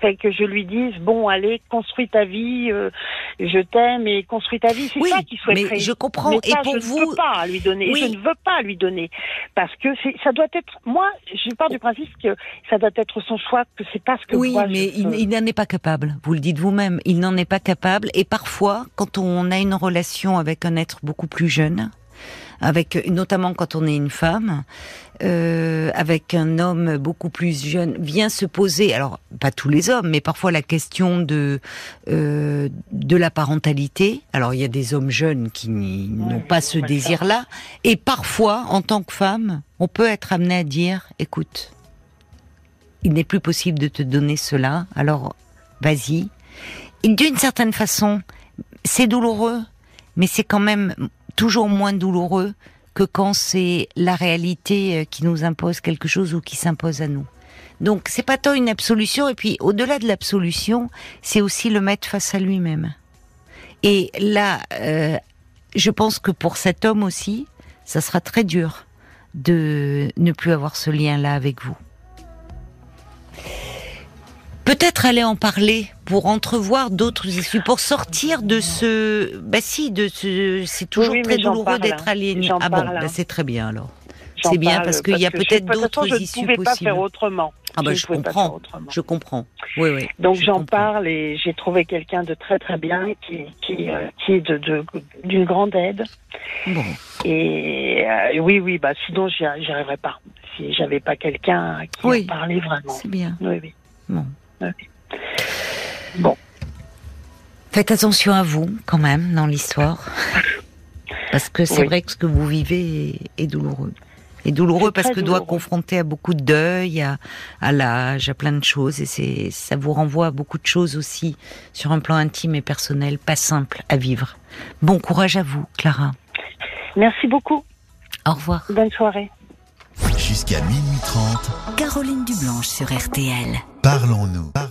fait 0.00 0.16
que 0.16 0.30
je 0.30 0.44
lui 0.44 0.64
dise 0.64 0.94
bon 1.00 1.28
allez 1.28 1.60
construis 1.68 2.08
ta 2.08 2.24
vie 2.24 2.70
euh, 2.70 2.90
je 3.38 3.60
t'aime 3.60 4.06
et 4.06 4.22
construis 4.24 4.60
ta 4.60 4.72
vie. 4.72 4.88
C'est 4.88 5.00
oui, 5.00 5.10
ça 5.10 5.22
qu'il 5.22 5.38
souhaiterait 5.38 5.68
mais 5.70 5.78
je 5.78 5.92
comprends. 5.92 6.30
Mais 6.30 6.38
et 6.44 6.52
pour 6.62 6.74
je 6.74 6.86
vous 6.86 7.00
ne 7.00 7.06
veux 7.06 7.14
pas 7.14 7.46
lui 7.46 7.60
donner 7.60 7.90
oui. 7.92 8.00
je 8.00 8.16
ne 8.16 8.16
veux 8.16 8.34
pas 8.44 8.62
lui 8.62 8.76
donner. 8.76 9.10
Parce 9.54 9.74
que 9.76 9.88
ça 10.22 10.32
doit 10.32 10.46
être 10.52 10.78
moi 10.84 11.08
je 11.32 11.54
pars 11.54 11.70
du 11.70 11.78
principe 11.78 12.10
que 12.22 12.34
ça 12.68 12.78
doit 12.78 12.90
être 12.96 13.20
son 13.22 13.36
choix 13.36 13.64
que 13.76 13.84
c'est 13.92 14.02
pas 14.02 14.16
ce 14.20 14.26
que 14.26 14.36
oui 14.36 14.52
moi, 14.52 14.66
mais 14.66 14.90
je 14.94 15.00
il, 15.00 15.14
il 15.14 15.28
n'en 15.28 15.46
est 15.46 15.52
pas 15.52 15.66
capable. 15.66 16.16
Vous 16.22 16.34
le 16.34 16.40
dites 16.40 16.58
vous-même. 16.58 17.00
Il 17.04 17.20
n'en 17.20 17.36
est 17.36 17.48
pas 17.48 17.60
capable. 17.60 18.08
Et 18.14 18.24
parfois 18.24 18.86
quand 18.96 19.18
on 19.18 19.50
a 19.50 19.58
une 19.58 19.74
relation 19.74 20.38
avec 20.38 20.64
un 20.64 20.76
être 20.76 21.00
beaucoup 21.02 21.26
plus 21.26 21.48
jeune 21.48 21.90
avec 22.60 23.06
notamment 23.08 23.54
quand 23.54 23.74
on 23.74 23.86
est 23.86 23.96
une 23.96 24.10
femme, 24.10 24.64
euh, 25.22 25.90
avec 25.94 26.34
un 26.34 26.58
homme 26.58 26.96
beaucoup 26.96 27.30
plus 27.30 27.64
jeune, 27.64 27.96
vient 27.98 28.28
se 28.28 28.46
poser, 28.46 28.94
alors 28.94 29.20
pas 29.38 29.50
tous 29.50 29.68
les 29.68 29.90
hommes, 29.90 30.08
mais 30.08 30.20
parfois 30.20 30.50
la 30.50 30.62
question 30.62 31.20
de 31.20 31.60
euh, 32.08 32.68
de 32.92 33.16
la 33.16 33.30
parentalité. 33.30 34.22
Alors 34.32 34.54
il 34.54 34.60
y 34.60 34.64
a 34.64 34.68
des 34.68 34.94
hommes 34.94 35.10
jeunes 35.10 35.50
qui 35.50 35.68
n'ont 35.68 36.40
pas 36.40 36.60
ce 36.60 36.78
désir-là, 36.78 37.46
et 37.84 37.96
parfois, 37.96 38.64
en 38.68 38.82
tant 38.82 39.02
que 39.02 39.12
femme, 39.12 39.62
on 39.78 39.88
peut 39.88 40.08
être 40.08 40.32
amené 40.32 40.56
à 40.56 40.64
dire, 40.64 41.08
écoute, 41.18 41.72
il 43.02 43.12
n'est 43.12 43.24
plus 43.24 43.40
possible 43.40 43.78
de 43.78 43.88
te 43.88 44.02
donner 44.02 44.36
cela, 44.36 44.86
alors 44.94 45.34
vas-y. 45.80 46.28
D'une 47.02 47.36
certaine 47.36 47.72
façon, 47.72 48.20
c'est 48.84 49.06
douloureux, 49.06 49.60
mais 50.16 50.26
c'est 50.26 50.44
quand 50.44 50.60
même 50.60 50.94
toujours 51.40 51.70
moins 51.70 51.94
douloureux 51.94 52.52
que 52.92 53.02
quand 53.02 53.32
c'est 53.32 53.88
la 53.96 54.14
réalité 54.14 55.08
qui 55.10 55.24
nous 55.24 55.42
impose 55.42 55.80
quelque 55.80 56.06
chose 56.06 56.34
ou 56.34 56.42
qui 56.42 56.54
s'impose 56.54 57.00
à 57.00 57.08
nous. 57.08 57.24
Donc 57.80 58.08
c'est 58.10 58.22
pas 58.22 58.36
tant 58.36 58.52
une 58.52 58.68
absolution 58.68 59.26
et 59.26 59.34
puis 59.34 59.56
au-delà 59.60 59.98
de 59.98 60.06
l'absolution, 60.06 60.90
c'est 61.22 61.40
aussi 61.40 61.70
le 61.70 61.80
mettre 61.80 62.08
face 62.08 62.34
à 62.34 62.38
lui-même. 62.40 62.92
Et 63.82 64.10
là, 64.18 64.60
euh, 64.74 65.16
je 65.74 65.90
pense 65.90 66.18
que 66.18 66.30
pour 66.30 66.58
cet 66.58 66.84
homme 66.84 67.02
aussi, 67.02 67.46
ça 67.86 68.02
sera 68.02 68.20
très 68.20 68.44
dur 68.44 68.84
de 69.32 70.12
ne 70.18 70.32
plus 70.32 70.52
avoir 70.52 70.76
ce 70.76 70.90
lien-là 70.90 71.32
avec 71.32 71.64
vous. 71.64 71.76
Peut-être 74.70 75.04
aller 75.04 75.24
en 75.24 75.34
parler 75.34 75.88
pour 76.04 76.26
entrevoir 76.26 76.92
d'autres 76.92 77.26
issues, 77.26 77.60
pour 77.60 77.80
sortir 77.80 78.40
de 78.40 78.60
ce. 78.60 79.36
Bah 79.38 79.58
si, 79.60 79.90
de 79.90 80.06
ce. 80.06 80.62
C'est 80.64 80.88
toujours 80.88 81.14
oui, 81.14 81.22
très 81.22 81.38
douloureux 81.38 81.80
d'être 81.80 82.06
aliéné. 82.06 82.50
Ah 82.60 82.68
bon, 82.68 82.84
bah 82.84 83.08
c'est 83.08 83.24
très 83.24 83.42
bien 83.42 83.70
alors. 83.70 83.90
C'est 84.40 84.58
bien 84.58 84.80
parce 84.80 85.02
qu'il 85.02 85.18
y 85.18 85.26
a 85.26 85.32
peut-être 85.32 85.64
d'autres 85.66 86.06
issues 86.20 86.46
possibles. 86.46 86.46
Je 86.46 86.50
ne 86.52 86.54
pouvais 86.54 86.64
pas 86.64 86.76
faire 86.76 86.94
Ah 86.96 87.00
autrement. 87.00 87.52
bah 87.78 87.94
je, 87.94 87.94
je 87.94 88.06
comprends. 88.06 88.60
Je 88.88 89.00
comprends. 89.00 89.44
Oui 89.76 89.90
oui. 89.90 90.06
Donc 90.20 90.36
j'en 90.36 90.64
parle 90.64 91.08
et 91.08 91.36
j'ai 91.42 91.52
trouvé 91.52 91.84
quelqu'un 91.84 92.22
de 92.22 92.34
très 92.34 92.60
très 92.60 92.78
bien 92.78 93.14
qui 93.26 93.46
qui 93.62 93.90
euh, 93.90 94.06
qui 94.24 94.34
est 94.34 94.40
de 94.40 94.84
d'une 95.24 95.46
grande 95.46 95.74
aide. 95.74 96.04
Bon. 96.68 96.84
Et 97.24 98.04
euh, 98.06 98.38
oui 98.38 98.60
oui 98.60 98.78
bah 98.78 98.92
sinon 99.04 99.26
j'y 99.28 99.44
arriverais 99.44 99.96
pas 99.96 100.20
si 100.56 100.72
j'avais 100.74 101.00
pas 101.00 101.16
quelqu'un 101.16 101.80
qui 101.90 102.06
oui. 102.06 102.22
en 102.22 102.32
parlait 102.32 102.60
vraiment. 102.60 102.92
C'est 102.92 103.08
bien. 103.10 103.36
Oui 103.40 103.58
oui. 103.60 103.74
Bon. 104.08 104.24
Bon. 106.18 106.36
Faites 107.72 107.90
attention 107.90 108.32
à 108.32 108.42
vous 108.42 108.68
quand 108.86 108.98
même 108.98 109.32
dans 109.34 109.46
l'histoire. 109.46 110.08
Parce 111.30 111.48
que 111.48 111.64
c'est 111.64 111.82
Oui. 111.82 111.86
vrai 111.86 112.02
que 112.02 112.10
ce 112.10 112.16
que 112.16 112.26
vous 112.26 112.46
vivez 112.46 113.20
est, 113.38 113.46
douloureux. 113.46 113.92
Et 114.44 114.52
douloureux 114.52 114.90
parce 114.90 115.10
que 115.10 115.20
doit 115.20 115.42
confronter 115.42 115.98
à 115.98 116.02
beaucoup 116.02 116.34
de 116.34 116.42
deuil, 116.42 117.02
à, 117.02 117.18
à 117.60 117.72
l'âge, 117.72 118.28
à 118.30 118.34
plein 118.34 118.52
de 118.52 118.64
choses. 118.64 119.00
Et 119.00 119.06
c'est, 119.06 119.50
ça 119.50 119.76
vous 119.76 119.92
renvoie 119.92 120.26
à 120.26 120.30
beaucoup 120.30 120.58
de 120.58 120.66
choses 120.66 120.96
aussi 120.96 121.36
sur 121.72 121.92
un 121.92 122.00
plan 122.00 122.16
intime 122.16 122.54
et 122.54 122.62
personnel, 122.62 123.18
pas 123.18 123.36
simple 123.36 123.82
à 123.88 123.96
vivre. 123.96 124.36
Bon 124.82 124.98
courage 124.98 125.36
à 125.36 125.42
vous, 125.42 125.64
Clara. 125.78 126.12
Merci 126.96 127.28
beaucoup. 127.28 127.64
Au 128.26 128.32
revoir. 128.32 128.64
Bonne 128.70 128.90
soirée. 128.90 129.30
Jusqu'à 130.16 130.60
minuit 130.62 130.98
30, 131.02 131.76
Caroline 131.76 132.24
Dublanche 132.24 132.68
sur 132.68 132.86
RTL. 132.92 133.58
parlons-nous. 133.82 134.52